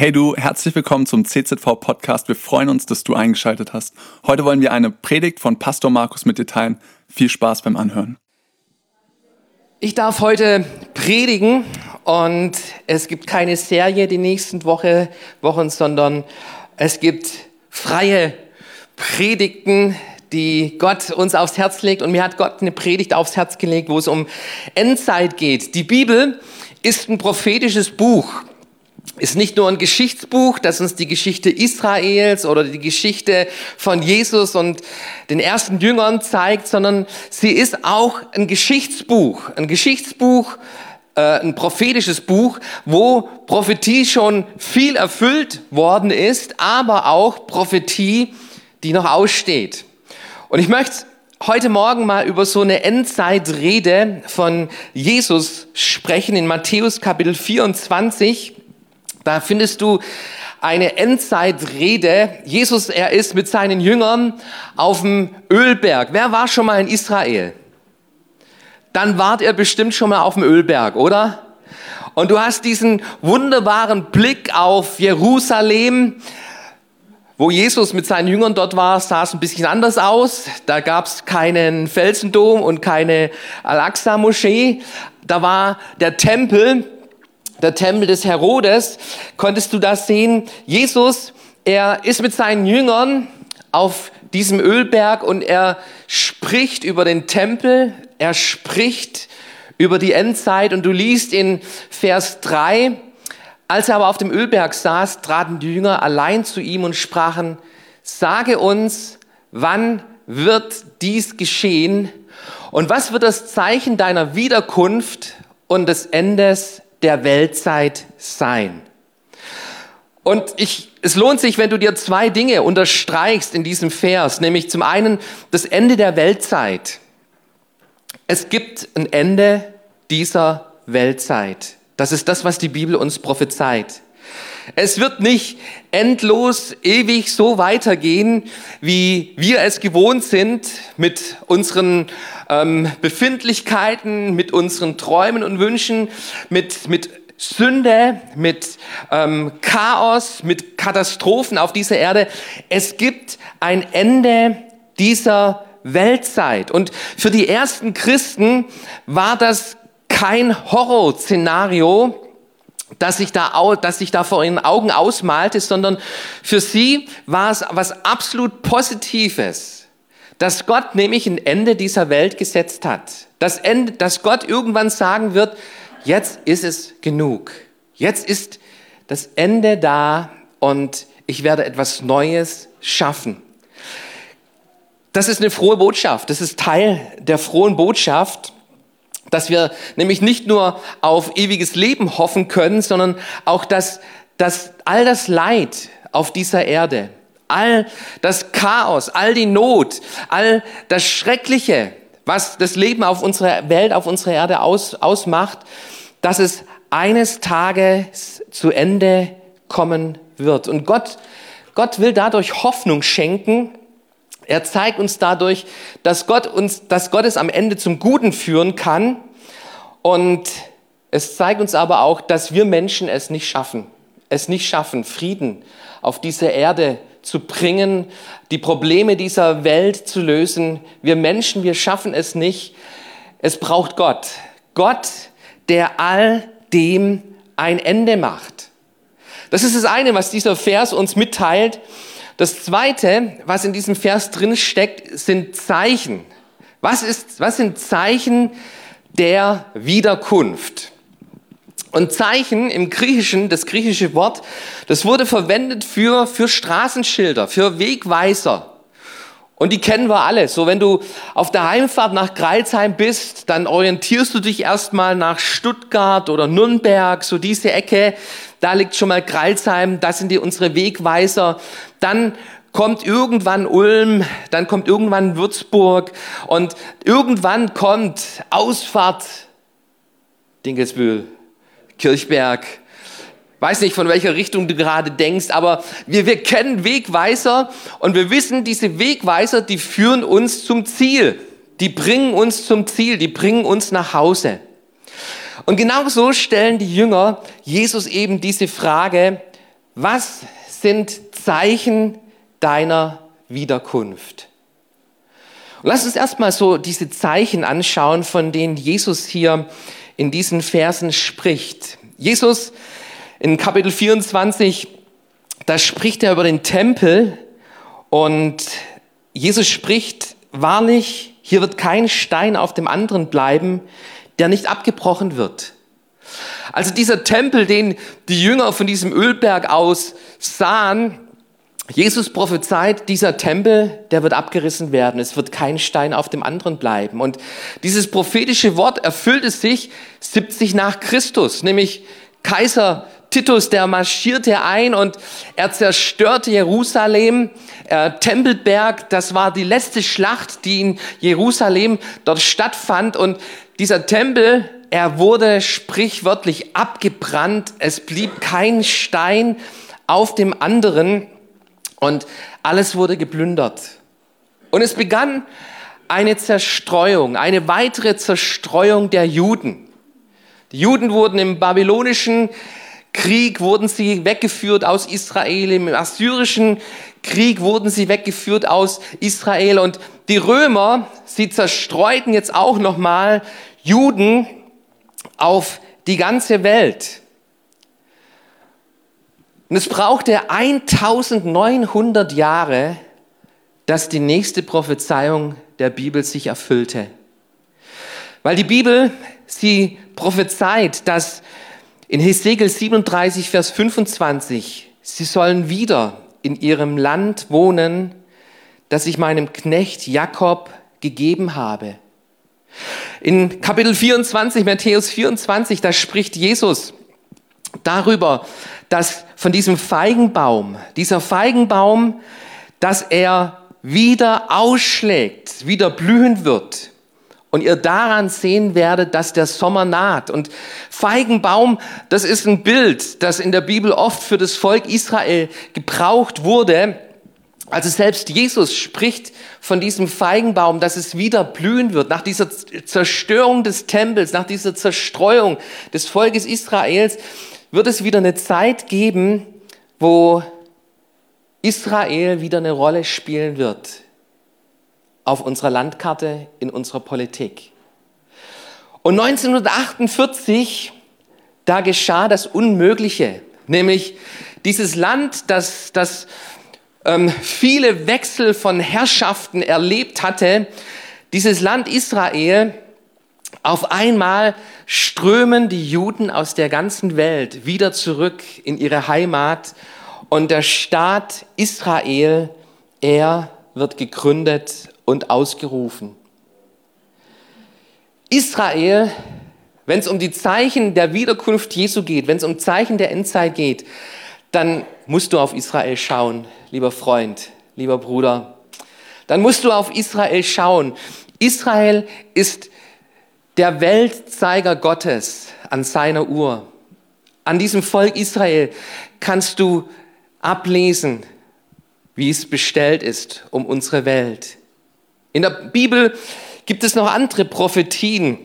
Hey 0.00 0.12
du, 0.12 0.36
herzlich 0.36 0.76
willkommen 0.76 1.06
zum 1.06 1.24
CZV 1.24 1.80
Podcast. 1.80 2.28
Wir 2.28 2.36
freuen 2.36 2.68
uns, 2.68 2.86
dass 2.86 3.02
du 3.02 3.14
eingeschaltet 3.14 3.72
hast. 3.72 3.94
Heute 4.24 4.44
wollen 4.44 4.60
wir 4.60 4.70
eine 4.70 4.92
Predigt 4.92 5.40
von 5.40 5.58
Pastor 5.58 5.90
Markus 5.90 6.24
mit 6.24 6.38
dir 6.38 6.46
teilen. 6.46 6.78
Viel 7.08 7.28
Spaß 7.28 7.62
beim 7.62 7.76
Anhören. 7.76 8.16
Ich 9.80 9.96
darf 9.96 10.20
heute 10.20 10.64
predigen 10.94 11.64
und 12.04 12.52
es 12.86 13.08
gibt 13.08 13.26
keine 13.26 13.56
Serie 13.56 14.06
die 14.06 14.18
nächsten 14.18 14.62
Woche, 14.62 15.08
Wochen, 15.40 15.68
sondern 15.68 16.22
es 16.76 17.00
gibt 17.00 17.32
freie 17.68 18.34
Predigten, 18.94 19.96
die 20.30 20.78
Gott 20.78 21.10
uns 21.10 21.34
aufs 21.34 21.58
Herz 21.58 21.82
legt. 21.82 22.02
Und 22.02 22.12
mir 22.12 22.22
hat 22.22 22.36
Gott 22.36 22.60
eine 22.60 22.70
Predigt 22.70 23.14
aufs 23.14 23.36
Herz 23.36 23.58
gelegt, 23.58 23.88
wo 23.88 23.98
es 23.98 24.06
um 24.06 24.28
Endzeit 24.76 25.36
geht. 25.36 25.74
Die 25.74 25.82
Bibel 25.82 26.38
ist 26.82 27.08
ein 27.08 27.18
prophetisches 27.18 27.90
Buch 27.90 28.44
ist 29.18 29.36
nicht 29.36 29.56
nur 29.56 29.68
ein 29.68 29.78
Geschichtsbuch, 29.78 30.58
das 30.58 30.80
uns 30.80 30.94
die 30.94 31.06
Geschichte 31.06 31.50
Israels 31.50 32.46
oder 32.46 32.64
die 32.64 32.78
Geschichte 32.78 33.48
von 33.76 34.02
Jesus 34.02 34.54
und 34.54 34.80
den 35.30 35.40
ersten 35.40 35.78
Jüngern 35.78 36.20
zeigt, 36.20 36.68
sondern 36.68 37.06
sie 37.30 37.50
ist 37.50 37.84
auch 37.84 38.20
ein 38.32 38.46
Geschichtsbuch. 38.46 39.50
Ein 39.56 39.68
Geschichtsbuch, 39.68 40.56
äh, 41.14 41.40
ein 41.40 41.54
prophetisches 41.54 42.20
Buch, 42.20 42.58
wo 42.84 43.22
Prophetie 43.46 44.06
schon 44.06 44.44
viel 44.56 44.96
erfüllt 44.96 45.62
worden 45.70 46.10
ist, 46.10 46.60
aber 46.60 47.06
auch 47.06 47.46
Prophetie, 47.46 48.34
die 48.84 48.92
noch 48.92 49.10
aussteht. 49.10 49.84
Und 50.48 50.60
ich 50.60 50.68
möchte 50.68 51.06
heute 51.46 51.68
Morgen 51.68 52.06
mal 52.06 52.26
über 52.26 52.46
so 52.46 52.60
eine 52.62 52.84
Endzeitrede 52.84 54.22
von 54.26 54.68
Jesus 54.94 55.68
sprechen 55.74 56.36
in 56.36 56.46
Matthäus 56.46 57.00
Kapitel 57.00 57.34
24. 57.34 58.54
Da 59.28 59.40
findest 59.40 59.82
du 59.82 59.98
eine 60.62 60.96
Endzeitrede. 60.96 62.38
Jesus, 62.46 62.88
er 62.88 63.10
ist 63.10 63.34
mit 63.34 63.46
seinen 63.46 63.78
Jüngern 63.78 64.32
auf 64.74 65.02
dem 65.02 65.34
Ölberg. 65.52 66.08
Wer 66.12 66.32
war 66.32 66.48
schon 66.48 66.64
mal 66.64 66.80
in 66.80 66.88
Israel? 66.88 67.52
Dann 68.94 69.18
wart 69.18 69.42
ihr 69.42 69.52
bestimmt 69.52 69.92
schon 69.92 70.08
mal 70.08 70.22
auf 70.22 70.32
dem 70.32 70.44
Ölberg, 70.44 70.96
oder? 70.96 71.40
Und 72.14 72.30
du 72.30 72.40
hast 72.40 72.64
diesen 72.64 73.02
wunderbaren 73.20 74.06
Blick 74.06 74.56
auf 74.56 74.98
Jerusalem. 74.98 76.22
Wo 77.36 77.50
Jesus 77.50 77.92
mit 77.92 78.06
seinen 78.06 78.28
Jüngern 78.28 78.54
dort 78.54 78.76
war, 78.76 78.98
sah 78.98 79.24
es 79.24 79.34
ein 79.34 79.40
bisschen 79.40 79.66
anders 79.66 79.98
aus. 79.98 80.46
Da 80.64 80.80
gab 80.80 81.04
es 81.04 81.26
keinen 81.26 81.86
Felsendom 81.86 82.62
und 82.62 82.80
keine 82.80 83.30
Al-Aqsa-Moschee. 83.62 84.80
Da 85.26 85.42
war 85.42 85.78
der 86.00 86.16
Tempel 86.16 86.97
der 87.62 87.74
Tempel 87.74 88.06
des 88.06 88.24
Herodes, 88.24 88.98
konntest 89.36 89.72
du 89.72 89.78
das 89.78 90.06
sehen. 90.06 90.48
Jesus, 90.66 91.32
er 91.64 92.04
ist 92.04 92.22
mit 92.22 92.34
seinen 92.34 92.66
Jüngern 92.66 93.28
auf 93.72 94.10
diesem 94.32 94.60
Ölberg 94.60 95.22
und 95.22 95.42
er 95.42 95.78
spricht 96.06 96.84
über 96.84 97.04
den 97.04 97.26
Tempel, 97.26 97.94
er 98.18 98.34
spricht 98.34 99.28
über 99.76 99.98
die 99.98 100.12
Endzeit 100.12 100.72
und 100.72 100.84
du 100.84 100.90
liest 100.90 101.32
in 101.32 101.60
Vers 101.90 102.40
3, 102.40 102.96
als 103.68 103.88
er 103.88 103.96
aber 103.96 104.08
auf 104.08 104.18
dem 104.18 104.30
Ölberg 104.30 104.74
saß, 104.74 105.20
traten 105.20 105.58
die 105.58 105.74
Jünger 105.74 106.02
allein 106.02 106.44
zu 106.44 106.60
ihm 106.60 106.84
und 106.84 106.96
sprachen, 106.96 107.58
sage 108.02 108.58
uns, 108.58 109.18
wann 109.52 110.02
wird 110.26 110.84
dies 111.02 111.36
geschehen 111.36 112.10
und 112.70 112.88
was 112.88 113.12
wird 113.12 113.22
das 113.22 113.52
Zeichen 113.52 113.96
deiner 113.96 114.34
Wiederkunft 114.34 115.34
und 115.66 115.88
des 115.88 116.06
Endes 116.06 116.82
der 117.02 117.24
Weltzeit 117.24 118.04
sein. 118.16 118.82
Und 120.22 120.52
ich, 120.56 120.92
es 121.00 121.16
lohnt 121.16 121.40
sich, 121.40 121.56
wenn 121.56 121.70
du 121.70 121.78
dir 121.78 121.94
zwei 121.94 122.28
Dinge 122.28 122.62
unterstreichst 122.62 123.54
in 123.54 123.64
diesem 123.64 123.90
Vers, 123.90 124.40
nämlich 124.40 124.68
zum 124.68 124.82
einen 124.82 125.18
das 125.50 125.64
Ende 125.64 125.96
der 125.96 126.16
Weltzeit. 126.16 127.00
Es 128.26 128.50
gibt 128.50 128.88
ein 128.94 129.10
Ende 129.10 129.72
dieser 130.10 130.72
Weltzeit. 130.86 131.76
Das 131.96 132.12
ist 132.12 132.28
das, 132.28 132.44
was 132.44 132.58
die 132.58 132.68
Bibel 132.68 132.94
uns 132.94 133.18
prophezeit. 133.18 134.02
Es 134.74 134.98
wird 135.00 135.20
nicht 135.20 135.58
endlos, 135.90 136.76
ewig 136.82 137.32
so 137.32 137.58
weitergehen, 137.58 138.44
wie 138.80 139.34
wir 139.36 139.60
es 139.60 139.80
gewohnt 139.80 140.24
sind 140.24 140.66
mit 140.96 141.36
unseren 141.46 142.06
ähm, 142.48 142.90
Befindlichkeiten, 143.00 144.34
mit 144.34 144.52
unseren 144.52 144.98
Träumen 144.98 145.42
und 145.42 145.58
Wünschen, 145.58 146.08
mit, 146.50 146.88
mit 146.88 147.10
Sünde, 147.36 148.20
mit 148.34 148.78
ähm, 149.10 149.52
Chaos, 149.60 150.42
mit 150.42 150.76
Katastrophen 150.76 151.56
auf 151.56 151.72
dieser 151.72 151.96
Erde. 151.96 152.28
Es 152.68 152.96
gibt 152.96 153.38
ein 153.60 153.86
Ende 153.92 154.56
dieser 154.98 155.64
Weltzeit. 155.84 156.70
Und 156.70 156.90
für 157.16 157.30
die 157.30 157.48
ersten 157.48 157.94
Christen 157.94 158.66
war 159.06 159.36
das 159.36 159.76
kein 160.08 160.70
Horrorszenario, 160.72 162.27
dass 162.98 163.18
sich 163.18 163.32
da, 163.32 163.76
dass 163.80 163.98
sich 163.98 164.10
da 164.10 164.24
vor 164.24 164.44
ihren 164.44 164.58
Augen 164.58 164.90
ausmalte, 164.90 165.60
sondern 165.60 165.98
für 166.42 166.60
sie 166.60 167.08
war 167.26 167.50
es 167.50 167.64
was 167.70 168.04
absolut 168.04 168.62
Positives, 168.62 169.86
dass 170.38 170.66
Gott 170.66 170.94
nämlich 170.94 171.26
ein 171.26 171.38
Ende 171.38 171.76
dieser 171.76 172.08
Welt 172.08 172.38
gesetzt 172.38 172.84
hat. 172.84 173.12
Das 173.38 173.58
Ende, 173.58 173.92
dass 173.92 174.22
Gott 174.22 174.44
irgendwann 174.44 174.90
sagen 174.90 175.34
wird, 175.34 175.56
jetzt 176.04 176.40
ist 176.44 176.64
es 176.64 176.94
genug. 177.00 177.52
Jetzt 177.94 178.28
ist 178.28 178.58
das 179.06 179.30
Ende 179.34 179.76
da 179.76 180.30
und 180.60 181.06
ich 181.26 181.42
werde 181.42 181.64
etwas 181.64 182.02
Neues 182.02 182.68
schaffen. 182.80 183.42
Das 185.12 185.28
ist 185.28 185.40
eine 185.40 185.50
frohe 185.50 185.76
Botschaft. 185.76 186.30
Das 186.30 186.40
ist 186.40 186.58
Teil 186.58 187.00
der 187.18 187.38
frohen 187.38 187.76
Botschaft 187.76 188.52
dass 189.30 189.50
wir 189.50 189.70
nämlich 189.96 190.22
nicht 190.22 190.46
nur 190.46 190.80
auf 191.00 191.36
ewiges 191.36 191.74
Leben 191.74 192.18
hoffen 192.18 192.48
können, 192.48 192.82
sondern 192.82 193.16
auch, 193.44 193.64
dass, 193.64 194.00
dass 194.36 194.72
all 194.84 195.04
das 195.04 195.28
Leid 195.28 195.90
auf 196.12 196.32
dieser 196.32 196.64
Erde, 196.64 197.10
all 197.48 197.86
das 198.20 198.52
Chaos, 198.52 199.08
all 199.08 199.34
die 199.34 199.46
Not, 199.46 200.00
all 200.28 200.62
das 200.88 201.04
Schreckliche, 201.04 201.92
was 202.24 202.58
das 202.58 202.76
Leben 202.76 203.04
auf 203.04 203.22
unserer 203.22 203.68
Welt, 203.68 203.92
auf 203.92 204.06
unserer 204.06 204.32
Erde 204.32 204.60
aus, 204.60 204.94
ausmacht, 204.94 205.60
dass 206.20 206.38
es 206.38 206.64
eines 206.90 207.40
Tages 207.40 208.42
zu 208.50 208.70
Ende 208.70 209.34
kommen 209.68 210.18
wird. 210.36 210.68
Und 210.68 210.84
Gott, 210.84 211.18
Gott 211.74 212.00
will 212.00 212.12
dadurch 212.12 212.62
Hoffnung 212.62 213.02
schenken. 213.02 213.70
Er 214.48 214.64
zeigt 214.64 214.98
uns 214.98 215.18
dadurch, 215.18 215.66
dass 216.02 216.26
Gott 216.26 216.46
uns, 216.46 216.88
dass 216.88 217.10
Gott 217.10 217.26
es 217.26 217.36
am 217.36 217.50
Ende 217.50 217.76
zum 217.76 217.98
Guten 217.98 218.32
führen 218.32 218.74
kann. 218.76 219.16
Und 220.00 220.48
es 221.10 221.36
zeigt 221.36 221.60
uns 221.60 221.74
aber 221.74 222.00
auch, 222.00 222.22
dass 222.22 222.52
wir 222.54 222.64
Menschen 222.64 223.08
es 223.10 223.28
nicht 223.28 223.46
schaffen. 223.46 223.86
Es 224.30 224.48
nicht 224.48 224.66
schaffen, 224.66 225.04
Frieden 225.04 225.62
auf 226.00 226.20
dieser 226.20 226.52
Erde 226.52 226.98
zu 227.20 227.40
bringen, 227.40 228.06
die 228.50 228.56
Probleme 228.56 229.16
dieser 229.16 229.64
Welt 229.64 230.08
zu 230.08 230.20
lösen. 230.20 230.80
Wir 231.02 231.16
Menschen, 231.16 231.62
wir 231.62 231.74
schaffen 231.74 232.14
es 232.14 232.34
nicht. 232.34 232.74
Es 233.40 233.60
braucht 233.60 233.96
Gott. 233.96 234.28
Gott, 234.72 235.08
der 235.68 236.00
all 236.00 236.48
dem 236.72 237.22
ein 237.56 237.78
Ende 237.78 238.16
macht. 238.16 238.70
Das 239.50 239.62
ist 239.62 239.76
das 239.76 239.84
eine, 239.84 240.14
was 240.14 240.30
dieser 240.30 240.56
Vers 240.56 240.94
uns 240.94 241.16
mitteilt. 241.16 241.80
Das 242.38 242.62
zweite, 242.62 243.32
was 243.46 243.64
in 243.64 243.72
diesem 243.72 243.96
Vers 243.96 244.30
drin 244.30 244.56
steckt, 244.56 245.18
sind 245.18 245.56
Zeichen. 245.56 246.24
Was, 246.80 247.02
ist, 247.02 247.40
was 247.40 247.56
sind 247.56 247.78
Zeichen 247.78 248.52
der 249.18 249.66
Wiederkunft? 249.74 250.92
Und 251.90 252.12
Zeichen 252.12 252.70
im 252.70 252.90
Griechischen, 252.90 253.48
das 253.48 253.66
griechische 253.66 254.14
Wort, 254.14 254.42
das 254.86 255.04
wurde 255.04 255.26
verwendet 255.26 255.82
für, 255.82 256.28
für 256.28 256.46
Straßenschilder, 256.46 257.48
für 257.48 257.80
Wegweiser. 257.80 258.77
Und 259.58 259.72
die 259.72 259.80
kennen 259.80 260.08
wir 260.08 260.20
alle. 260.20 260.46
So, 260.46 260.66
wenn 260.66 260.78
du 260.78 261.00
auf 261.34 261.50
der 261.50 261.68
Heimfahrt 261.68 262.12
nach 262.12 262.34
Greilsheim 262.34 262.96
bist, 262.96 263.50
dann 263.50 263.66
orientierst 263.66 264.32
du 264.32 264.40
dich 264.40 264.62
erstmal 264.62 265.16
nach 265.16 265.40
Stuttgart 265.40 266.30
oder 266.30 266.46
Nürnberg, 266.46 267.24
so 267.24 267.38
diese 267.38 267.72
Ecke. 267.72 268.14
Da 268.60 268.74
liegt 268.74 268.94
schon 268.94 269.08
mal 269.08 269.20
Greilsheim, 269.20 269.98
das 269.98 270.18
sind 270.18 270.30
die 270.30 270.38
unsere 270.38 270.76
Wegweiser. 270.76 271.60
Dann 271.98 272.34
kommt 272.72 273.04
irgendwann 273.04 273.66
Ulm, 273.66 274.24
dann 274.50 274.68
kommt 274.68 274.86
irgendwann 274.86 275.36
Würzburg 275.36 276.12
und 276.46 276.76
irgendwann 277.04 277.74
kommt 277.74 278.22
Ausfahrt 278.50 279.24
Dinkelsbühl, 280.64 281.24
Kirchberg. 281.98 282.64
Weiß 283.60 283.80
nicht, 283.80 283.94
von 283.94 284.08
welcher 284.08 284.34
Richtung 284.34 284.68
du 284.68 284.76
gerade 284.76 285.10
denkst, 285.10 285.50
aber 285.50 285.82
wir, 286.06 286.26
wir 286.26 286.42
kennen 286.42 286.84
Wegweiser 286.84 287.70
und 287.98 288.14
wir 288.14 288.30
wissen, 288.30 288.62
diese 288.62 288.98
Wegweiser, 288.98 289.62
die 289.62 289.78
führen 289.78 290.22
uns 290.22 290.64
zum 290.64 290.86
Ziel. 290.86 291.40
Die 291.80 291.88
bringen 291.88 292.34
uns 292.34 292.66
zum 292.66 292.86
Ziel, 292.86 293.18
die 293.18 293.28
bringen 293.28 293.64
uns 293.64 293.92
nach 293.92 294.14
Hause. 294.14 294.60
Und 295.64 295.76
genau 295.76 296.08
so 296.08 296.32
stellen 296.32 296.78
die 296.78 296.94
Jünger 296.94 297.42
Jesus 297.62 298.06
eben 298.06 298.40
diese 298.40 298.68
Frage, 298.68 299.40
was 299.94 300.40
sind 300.68 301.20
Zeichen 301.34 302.18
deiner 302.60 303.18
Wiederkunft? 303.48 304.48
Und 305.82 305.90
lass 305.90 306.04
uns 306.04 306.16
erstmal 306.16 306.52
so 306.52 306.78
diese 306.78 307.10
Zeichen 307.10 307.64
anschauen, 307.64 308.24
von 308.24 308.52
denen 308.52 308.76
Jesus 308.76 309.26
hier 309.26 309.66
in 310.16 310.30
diesen 310.30 310.62
Versen 310.62 311.12
spricht. 311.12 311.98
Jesus 312.16 312.72
in 313.40 313.56
Kapitel 313.56 313.92
24, 313.92 314.88
da 315.66 315.78
spricht 315.78 316.22
er 316.22 316.32
über 316.32 316.42
den 316.42 316.62
Tempel 316.62 317.38
und 318.10 318.64
Jesus 319.32 319.68
spricht, 319.68 320.36
wahrlich, 320.52 321.34
hier 321.42 321.60
wird 321.60 321.78
kein 321.78 322.08
Stein 322.08 322.56
auf 322.56 322.74
dem 322.74 322.88
anderen 322.88 323.28
bleiben, 323.28 323.80
der 324.38 324.48
nicht 324.48 324.68
abgebrochen 324.68 325.36
wird. 325.36 325.74
Also 326.72 326.92
dieser 326.92 327.24
Tempel, 327.24 327.66
den 327.66 327.96
die 328.28 328.42
Jünger 328.42 328.72
von 328.72 328.86
diesem 328.86 329.12
Ölberg 329.12 329.70
aus 329.70 330.14
sahen, 330.38 331.18
Jesus 331.90 332.30
prophezeit, 332.30 333.08
dieser 333.08 333.38
Tempel, 333.38 334.04
der 334.10 334.22
wird 334.22 334.34
abgerissen 334.34 334.92
werden. 334.92 335.20
Es 335.20 335.36
wird 335.36 335.52
kein 335.52 335.78
Stein 335.78 336.12
auf 336.12 336.28
dem 336.28 336.42
anderen 336.42 336.76
bleiben. 336.76 337.22
Und 337.22 337.38
dieses 337.82 338.10
prophetische 338.10 338.76
Wort 338.76 339.04
erfüllte 339.04 339.50
sich 339.50 339.90
70 340.20 340.74
nach 340.74 341.00
Christus, 341.00 341.62
nämlich 341.62 342.04
Kaiser 342.42 343.06
Titus, 343.30 343.68
der 343.68 343.86
marschierte 343.86 344.62
ein 344.62 344.94
und 344.94 345.16
er 345.54 345.70
zerstörte 345.70 346.50
Jerusalem. 346.50 347.50
Äh, 347.88 348.12
Tempelberg, 348.20 349.10
das 349.10 349.34
war 349.34 349.52
die 349.52 349.64
letzte 349.64 350.02
Schlacht, 350.02 350.64
die 350.64 350.80
in 350.80 350.98
Jerusalem 351.20 351.98
dort 352.24 352.40
stattfand. 352.40 353.16
Und 353.16 353.38
dieser 353.78 354.06
Tempel, 354.06 354.68
er 354.90 355.18
wurde 355.18 355.60
sprichwörtlich 355.60 356.74
abgebrannt. 356.74 357.74
Es 357.78 358.00
blieb 358.00 358.40
kein 358.40 358.82
Stein 358.82 359.56
auf 360.06 360.34
dem 360.34 360.60
anderen 360.62 361.26
und 362.00 362.26
alles 362.62 362.96
wurde 362.96 363.18
geplündert. 363.18 363.82
Und 364.70 364.80
es 364.80 364.94
begann 364.94 365.42
eine 366.08 366.36
Zerstreuung, 366.38 367.36
eine 367.36 367.68
weitere 367.68 368.16
Zerstreuung 368.16 369.10
der 369.10 369.26
Juden. 369.26 369.88
Die 370.72 370.80
Juden 370.80 371.12
wurden 371.12 371.38
im 371.38 371.58
babylonischen 371.58 372.48
Krieg 373.12 373.60
wurden 373.60 373.88
sie 373.88 374.24
weggeführt 374.24 374.84
aus 374.84 375.06
Israel, 375.06 375.72
im 375.72 375.88
assyrischen 375.88 376.78
Krieg 377.22 377.60
wurden 377.60 377.90
sie 377.90 378.08
weggeführt 378.08 378.68
aus 378.68 379.00
Israel 379.20 379.78
und 379.78 379.98
die 380.28 380.36
Römer, 380.36 381.08
sie 381.24 381.48
zerstreuten 381.48 382.32
jetzt 382.32 382.54
auch 382.54 382.78
nochmal 382.78 383.42
Juden 383.82 384.46
auf 385.36 385.80
die 386.06 386.16
ganze 386.16 386.62
Welt. 386.62 387.22
Und 389.68 389.76
es 389.76 389.88
brauchte 389.88 390.50
1900 390.50 392.32
Jahre, 392.32 392.96
dass 393.86 394.08
die 394.08 394.20
nächste 394.20 394.62
Prophezeiung 394.62 395.54
der 395.78 395.90
Bibel 395.90 396.24
sich 396.24 396.46
erfüllte. 396.46 397.08
Weil 398.42 398.56
die 398.56 398.64
Bibel, 398.64 399.10
sie 399.46 399.98
prophezeit, 400.16 401.06
dass 401.06 401.42
in 402.08 402.20
Hesekiel 402.20 402.70
37, 402.70 403.50
Vers 403.50 403.70
25, 403.70 404.90
sie 405.02 405.24
sollen 405.24 405.68
wieder 405.68 406.22
in 406.40 406.56
ihrem 406.56 406.96
Land 406.96 407.46
wohnen, 407.50 408.14
das 408.88 409.06
ich 409.06 409.18
meinem 409.18 409.52
Knecht 409.52 410.06
Jakob 410.08 410.70
gegeben 411.00 411.54
habe. 411.54 411.96
In 413.20 413.60
Kapitel 413.60 413.94
24, 413.94 414.64
Matthäus 414.64 415.10
24, 415.10 415.82
da 415.82 415.92
spricht 415.92 416.36
Jesus 416.36 416.94
darüber, 417.84 418.46
dass 418.88 419.24
von 419.36 419.52
diesem 419.52 419.76
Feigenbaum, 419.76 420.76
dieser 420.96 421.20
Feigenbaum, 421.20 422.20
dass 422.80 423.02
er 423.02 423.66
wieder 423.82 424.50
ausschlägt, 424.50 425.66
wieder 425.66 425.90
blühen 425.90 426.44
wird. 426.46 426.90
Und 427.50 427.62
ihr 427.62 427.76
daran 427.76 428.28
sehen 428.28 428.74
werdet, 428.74 429.14
dass 429.14 429.32
der 429.32 429.46
Sommer 429.46 429.86
naht. 429.86 430.28
Und 430.28 430.50
Feigenbaum, 430.90 431.78
das 432.10 432.24
ist 432.24 432.46
ein 432.46 432.62
Bild, 432.62 433.22
das 433.22 433.40
in 433.40 433.52
der 433.52 433.62
Bibel 433.62 433.92
oft 433.92 434.22
für 434.22 434.36
das 434.36 434.54
Volk 434.54 434.86
Israel 434.86 435.48
gebraucht 435.72 436.44
wurde. 436.44 436.98
Also 437.70 437.88
selbst 437.88 438.28
Jesus 438.28 438.74
spricht 438.74 439.32
von 439.60 439.80
diesem 439.80 440.08
Feigenbaum, 440.08 440.78
dass 440.78 440.96
es 440.96 441.16
wieder 441.16 441.42
blühen 441.42 441.94
wird. 441.94 442.10
Nach 442.10 442.22
dieser 442.22 442.48
Zerstörung 442.50 443.64
des 443.64 443.86
Tempels, 443.86 444.32
nach 444.32 444.44
dieser 444.44 444.74
Zerstreuung 444.74 445.56
des 445.92 446.06
Volkes 446.06 446.44
Israels, 446.44 447.16
wird 447.70 447.86
es 447.86 448.04
wieder 448.04 448.18
eine 448.18 448.34
Zeit 448.34 448.88
geben, 448.88 449.46
wo 449.98 450.42
Israel 451.62 452.42
wieder 452.42 452.58
eine 452.58 452.72
Rolle 452.72 453.04
spielen 453.04 453.56
wird 453.56 454.02
auf 455.28 455.42
unserer 455.42 455.68
Landkarte, 455.68 456.46
in 456.58 456.70
unserer 456.70 457.00
Politik. 457.00 457.72
Und 459.02 459.20
1948, 459.20 460.90
da 461.66 461.82
geschah 461.82 462.28
das 462.28 462.46
Unmögliche, 462.46 463.42
nämlich 463.66 464.14
dieses 464.64 464.94
Land, 464.94 465.50
das, 465.50 465.92
das 465.92 466.28
ähm, 467.04 467.28
viele 467.28 468.06
Wechsel 468.06 468.54
von 468.54 468.80
Herrschaften 468.80 469.60
erlebt 469.60 470.22
hatte, 470.22 470.66
dieses 471.34 471.60
Land 471.60 471.88
Israel, 471.88 472.72
auf 473.62 473.92
einmal 473.92 474.54
strömen 474.86 475.68
die 475.68 475.90
Juden 475.90 476.30
aus 476.30 476.54
der 476.54 476.70
ganzen 476.70 477.18
Welt 477.18 477.66
wieder 477.66 477.92
zurück 477.92 478.42
in 478.64 478.78
ihre 478.78 479.08
Heimat 479.08 479.74
und 480.30 480.50
der 480.50 480.62
Staat 480.62 481.44
Israel, 481.56 482.48
er 483.02 483.50
wird 483.74 483.98
gegründet 483.98 484.88
und 485.08 485.30
ausgerufen. 485.30 486.14
Israel, 488.28 489.10
wenn 489.86 490.00
es 490.00 490.06
um 490.06 490.18
die 490.18 490.30
Zeichen 490.30 490.92
der 490.92 491.14
Wiederkunft 491.14 491.74
Jesu 491.74 492.02
geht, 492.02 492.26
wenn 492.26 492.36
es 492.36 492.44
um 492.44 492.58
Zeichen 492.58 492.98
der 492.98 493.10
Endzeit 493.10 493.54
geht, 493.54 493.86
dann 494.52 494.84
musst 495.06 495.32
du 495.32 495.38
auf 495.38 495.54
Israel 495.54 495.96
schauen, 495.96 496.44
lieber 496.70 496.90
Freund, 496.90 497.48
lieber 497.74 497.96
Bruder. 497.96 498.58
Dann 499.28 499.40
musst 499.40 499.64
du 499.64 499.72
auf 499.72 499.90
Israel 499.90 500.42
schauen. 500.42 500.94
Israel 501.38 502.06
ist 502.34 502.68
der 503.56 503.80
Weltzeiger 503.80 504.76
Gottes 504.76 505.46
an 505.70 505.84
seiner 505.84 506.28
Uhr. 506.28 506.70
An 507.44 507.58
diesem 507.58 507.82
Volk 507.82 508.14
Israel 508.14 508.68
kannst 509.20 509.58
du 509.58 509.88
ablesen, 510.42 511.22
wie 512.14 512.28
es 512.28 512.44
bestellt 512.44 513.02
ist 513.02 513.46
um 513.50 513.64
unsere 513.64 514.04
Welt. 514.04 514.57
In 515.38 515.42
der 515.42 515.50
Bibel 515.50 516.14
gibt 516.66 516.82
es 516.82 516.96
noch 516.96 517.08
andere 517.08 517.44
Prophetien 517.44 518.38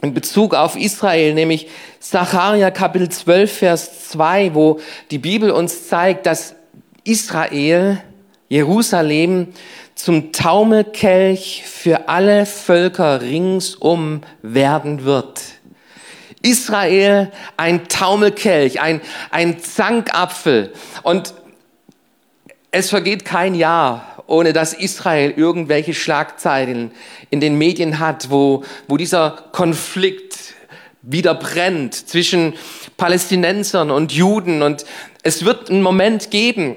in 0.00 0.14
Bezug 0.14 0.54
auf 0.54 0.76
Israel, 0.76 1.34
nämlich 1.34 1.66
Sacharja 1.98 2.70
Kapitel 2.70 3.08
12, 3.08 3.52
Vers 3.52 4.10
2, 4.10 4.54
wo 4.54 4.78
die 5.10 5.18
Bibel 5.18 5.50
uns 5.50 5.88
zeigt, 5.88 6.26
dass 6.26 6.54
Israel, 7.02 8.00
Jerusalem, 8.48 9.48
zum 9.96 10.30
Taumelkelch 10.30 11.64
für 11.66 12.08
alle 12.08 12.46
Völker 12.46 13.22
ringsum 13.22 14.20
werden 14.40 15.04
wird. 15.04 15.40
Israel 16.42 17.32
ein 17.56 17.88
Taumelkelch, 17.88 18.80
ein, 18.80 19.00
ein 19.32 19.60
Zankapfel. 19.60 20.72
Und 21.02 21.34
es 22.70 22.90
vergeht 22.90 23.24
kein 23.24 23.54
Jahr, 23.54 24.22
ohne 24.26 24.52
dass 24.52 24.72
Israel 24.72 25.32
irgendwelche 25.36 25.94
Schlagzeilen 25.94 26.92
in 27.30 27.40
den 27.40 27.58
Medien 27.58 27.98
hat, 27.98 28.30
wo, 28.30 28.64
wo 28.86 28.96
dieser 28.96 29.44
Konflikt 29.52 30.54
wieder 31.02 31.34
brennt 31.34 31.94
zwischen 31.94 32.54
Palästinensern 32.96 33.90
und 33.90 34.12
Juden. 34.12 34.62
Und 34.62 34.84
es 35.22 35.44
wird 35.44 35.70
einen 35.70 35.82
Moment 35.82 36.30
geben, 36.30 36.76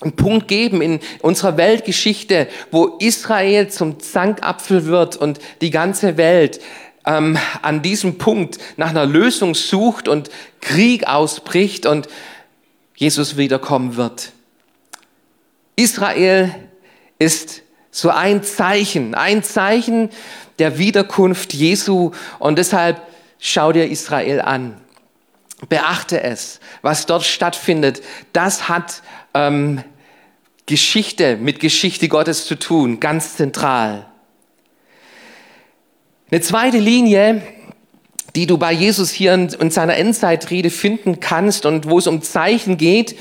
einen 0.00 0.16
Punkt 0.16 0.48
geben 0.48 0.82
in 0.82 0.98
unserer 1.20 1.56
Weltgeschichte, 1.56 2.48
wo 2.70 2.96
Israel 2.98 3.68
zum 3.68 4.00
Zankapfel 4.00 4.86
wird 4.86 5.16
und 5.16 5.38
die 5.60 5.70
ganze 5.70 6.16
Welt 6.16 6.60
ähm, 7.06 7.38
an 7.62 7.82
diesem 7.82 8.18
Punkt 8.18 8.58
nach 8.76 8.90
einer 8.90 9.06
Lösung 9.06 9.54
sucht 9.54 10.08
und 10.08 10.30
Krieg 10.60 11.06
ausbricht 11.06 11.86
und 11.86 12.08
Jesus 12.96 13.36
wiederkommen 13.36 13.96
wird. 13.96 14.32
Israel 15.80 16.54
ist 17.18 17.62
so 17.90 18.10
ein 18.10 18.42
Zeichen, 18.42 19.14
ein 19.14 19.42
Zeichen 19.42 20.10
der 20.58 20.78
Wiederkunft 20.78 21.54
Jesu 21.54 22.10
und 22.38 22.58
deshalb 22.58 23.00
schau 23.38 23.72
dir 23.72 23.88
Israel 23.88 24.42
an. 24.42 24.78
Beachte 25.70 26.22
es, 26.22 26.60
was 26.82 27.06
dort 27.06 27.24
stattfindet. 27.24 28.02
Das 28.34 28.68
hat 28.68 29.02
ähm, 29.32 29.82
Geschichte 30.66 31.36
mit 31.36 31.60
Geschichte 31.60 32.08
Gottes 32.08 32.46
zu 32.46 32.58
tun, 32.58 33.00
ganz 33.00 33.36
zentral. 33.36 34.06
Eine 36.30 36.42
zweite 36.42 36.78
Linie, 36.78 37.40
die 38.36 38.46
du 38.46 38.58
bei 38.58 38.72
Jesus 38.72 39.10
hier 39.10 39.32
in, 39.32 39.48
in 39.48 39.70
seiner 39.70 39.96
Endzeitrede 39.96 40.68
finden 40.68 41.20
kannst 41.20 41.64
und 41.64 41.88
wo 41.88 41.98
es 41.98 42.06
um 42.06 42.20
Zeichen 42.20 42.76
geht. 42.76 43.16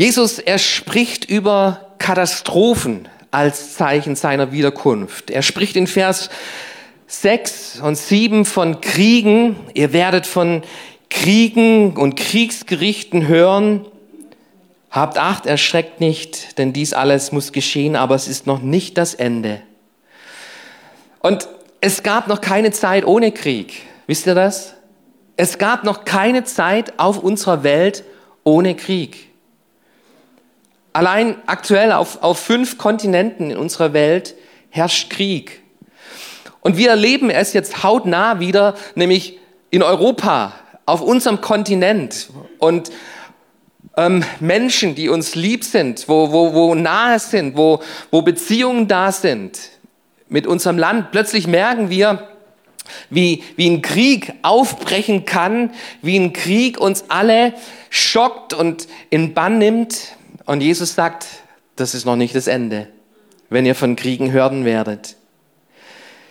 Jesus, 0.00 0.38
er 0.38 0.56
spricht 0.56 1.26
über 1.26 1.92
Katastrophen 1.98 3.06
als 3.30 3.74
Zeichen 3.74 4.16
seiner 4.16 4.50
Wiederkunft. 4.50 5.30
Er 5.30 5.42
spricht 5.42 5.76
in 5.76 5.86
Vers 5.86 6.30
6 7.06 7.80
und 7.82 7.98
7 7.98 8.46
von 8.46 8.80
Kriegen. 8.80 9.56
Ihr 9.74 9.92
werdet 9.92 10.26
von 10.26 10.62
Kriegen 11.10 11.98
und 11.98 12.16
Kriegsgerichten 12.16 13.28
hören. 13.28 13.84
Habt 14.90 15.18
Acht, 15.18 15.44
erschreckt 15.44 16.00
nicht, 16.00 16.56
denn 16.56 16.72
dies 16.72 16.94
alles 16.94 17.30
muss 17.30 17.52
geschehen, 17.52 17.94
aber 17.94 18.14
es 18.14 18.26
ist 18.26 18.46
noch 18.46 18.62
nicht 18.62 18.96
das 18.96 19.12
Ende. 19.12 19.60
Und 21.18 21.46
es 21.82 22.02
gab 22.02 22.26
noch 22.26 22.40
keine 22.40 22.70
Zeit 22.70 23.04
ohne 23.04 23.32
Krieg. 23.32 23.82
Wisst 24.06 24.26
ihr 24.26 24.34
das? 24.34 24.76
Es 25.36 25.58
gab 25.58 25.84
noch 25.84 26.06
keine 26.06 26.44
Zeit 26.44 26.98
auf 26.98 27.18
unserer 27.18 27.64
Welt 27.64 28.02
ohne 28.44 28.74
Krieg. 28.74 29.29
Allein 30.92 31.36
aktuell 31.46 31.92
auf, 31.92 32.22
auf 32.22 32.38
fünf 32.38 32.78
Kontinenten 32.78 33.50
in 33.50 33.56
unserer 33.56 33.92
Welt 33.92 34.34
herrscht 34.70 35.10
Krieg. 35.10 35.62
Und 36.60 36.76
wir 36.76 36.90
erleben 36.90 37.30
es 37.30 37.52
jetzt 37.52 37.82
hautnah 37.82 38.40
wieder, 38.40 38.74
nämlich 38.94 39.38
in 39.70 39.82
Europa, 39.82 40.52
auf 40.84 41.00
unserem 41.00 41.40
Kontinent. 41.40 42.30
Und 42.58 42.90
ähm, 43.96 44.24
Menschen, 44.40 44.94
die 44.94 45.08
uns 45.08 45.34
lieb 45.34 45.64
sind, 45.64 46.08
wo, 46.08 46.32
wo, 46.32 46.54
wo 46.54 46.74
nahe 46.74 47.18
sind, 47.18 47.56
wo, 47.56 47.80
wo 48.10 48.22
Beziehungen 48.22 48.88
da 48.88 49.12
sind 49.12 49.58
mit 50.28 50.46
unserem 50.46 50.78
Land, 50.78 51.10
plötzlich 51.10 51.46
merken 51.46 51.90
wir, 51.90 52.28
wie, 53.08 53.42
wie 53.56 53.68
ein 53.68 53.82
Krieg 53.82 54.32
aufbrechen 54.42 55.24
kann, 55.24 55.70
wie 56.02 56.18
ein 56.18 56.32
Krieg 56.32 56.80
uns 56.80 57.04
alle 57.08 57.54
schockt 57.88 58.54
und 58.54 58.88
in 59.10 59.34
Bann 59.34 59.58
nimmt. 59.58 60.16
Und 60.50 60.62
Jesus 60.62 60.96
sagt, 60.96 61.28
das 61.76 61.94
ist 61.94 62.06
noch 62.06 62.16
nicht 62.16 62.34
das 62.34 62.48
Ende, 62.48 62.88
wenn 63.50 63.64
ihr 63.66 63.76
von 63.76 63.94
Kriegen 63.94 64.32
hören 64.32 64.64
werdet. 64.64 65.14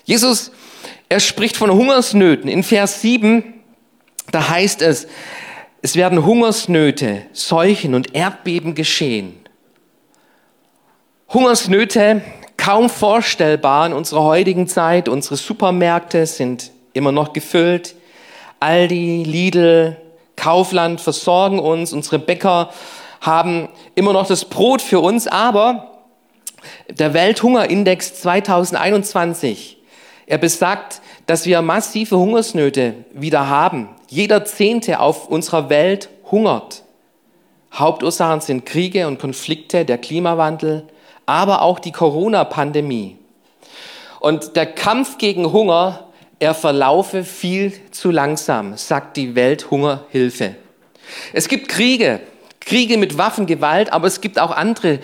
Jesus, 0.03 0.51
er 1.07 1.21
spricht 1.21 1.55
von 1.55 1.71
Hungersnöten. 1.71 2.49
In 2.49 2.63
Vers 2.63 2.99
7, 2.99 3.53
da 4.29 4.49
heißt 4.49 4.81
es, 4.81 5.07
es 5.81 5.95
werden 5.95 6.25
Hungersnöte, 6.25 7.21
Seuchen 7.31 7.95
und 7.95 8.13
Erdbeben 8.13 8.75
geschehen. 8.75 9.39
Hungersnöte 11.29 12.21
kaum 12.57 12.89
vorstellbar 12.89 13.85
in 13.85 13.93
unserer 13.93 14.23
heutigen 14.23 14.67
Zeit. 14.67 15.07
Unsere 15.07 15.37
Supermärkte 15.37 16.25
sind 16.25 16.71
immer 16.91 17.13
noch 17.13 17.31
gefüllt. 17.31 17.95
Aldi, 18.59 19.23
Lidl, 19.23 19.95
Kaufland 20.35 20.99
versorgen 20.99 21.59
uns. 21.59 21.93
Unsere 21.93 22.19
Bäcker 22.19 22.73
haben 23.21 23.69
immer 23.95 24.13
noch 24.13 24.27
das 24.27 24.45
Brot 24.45 24.81
für 24.81 24.99
uns. 24.99 25.27
Aber 25.27 25.91
der 26.89 27.13
Welthungerindex 27.13 28.21
2021, 28.21 29.77
er 30.25 30.37
besagt, 30.37 31.01
dass 31.25 31.45
wir 31.45 31.61
massive 31.61 32.17
Hungersnöte 32.17 32.93
wieder 33.13 33.49
haben. 33.49 33.89
Jeder 34.09 34.45
Zehnte 34.45 34.99
auf 34.99 35.27
unserer 35.27 35.69
Welt 35.69 36.09
hungert. 36.31 36.83
Hauptursachen 37.73 38.41
sind 38.41 38.65
Kriege 38.65 39.07
und 39.07 39.19
Konflikte, 39.19 39.85
der 39.85 39.99
Klimawandel, 39.99 40.87
aber 41.25 41.61
auch 41.61 41.79
die 41.79 41.91
Corona-Pandemie. 41.91 43.17
Und 44.19 44.55
der 44.55 44.65
Kampf 44.65 45.17
gegen 45.17 45.51
Hunger, 45.51 46.07
er 46.39 46.53
verlaufe 46.53 47.23
viel 47.23 47.73
zu 47.91 48.11
langsam, 48.11 48.75
sagt 48.75 49.17
die 49.17 49.35
Welthungerhilfe. 49.35 50.55
Es 51.33 51.47
gibt 51.47 51.69
Kriege, 51.69 52.21
Kriege 52.69 52.97
mit 52.97 53.17
Waffengewalt, 53.17 53.91
aber 53.91 54.05
es 54.05 54.21
gibt 54.21 54.37
auch 54.37 54.51
andere 54.51 54.99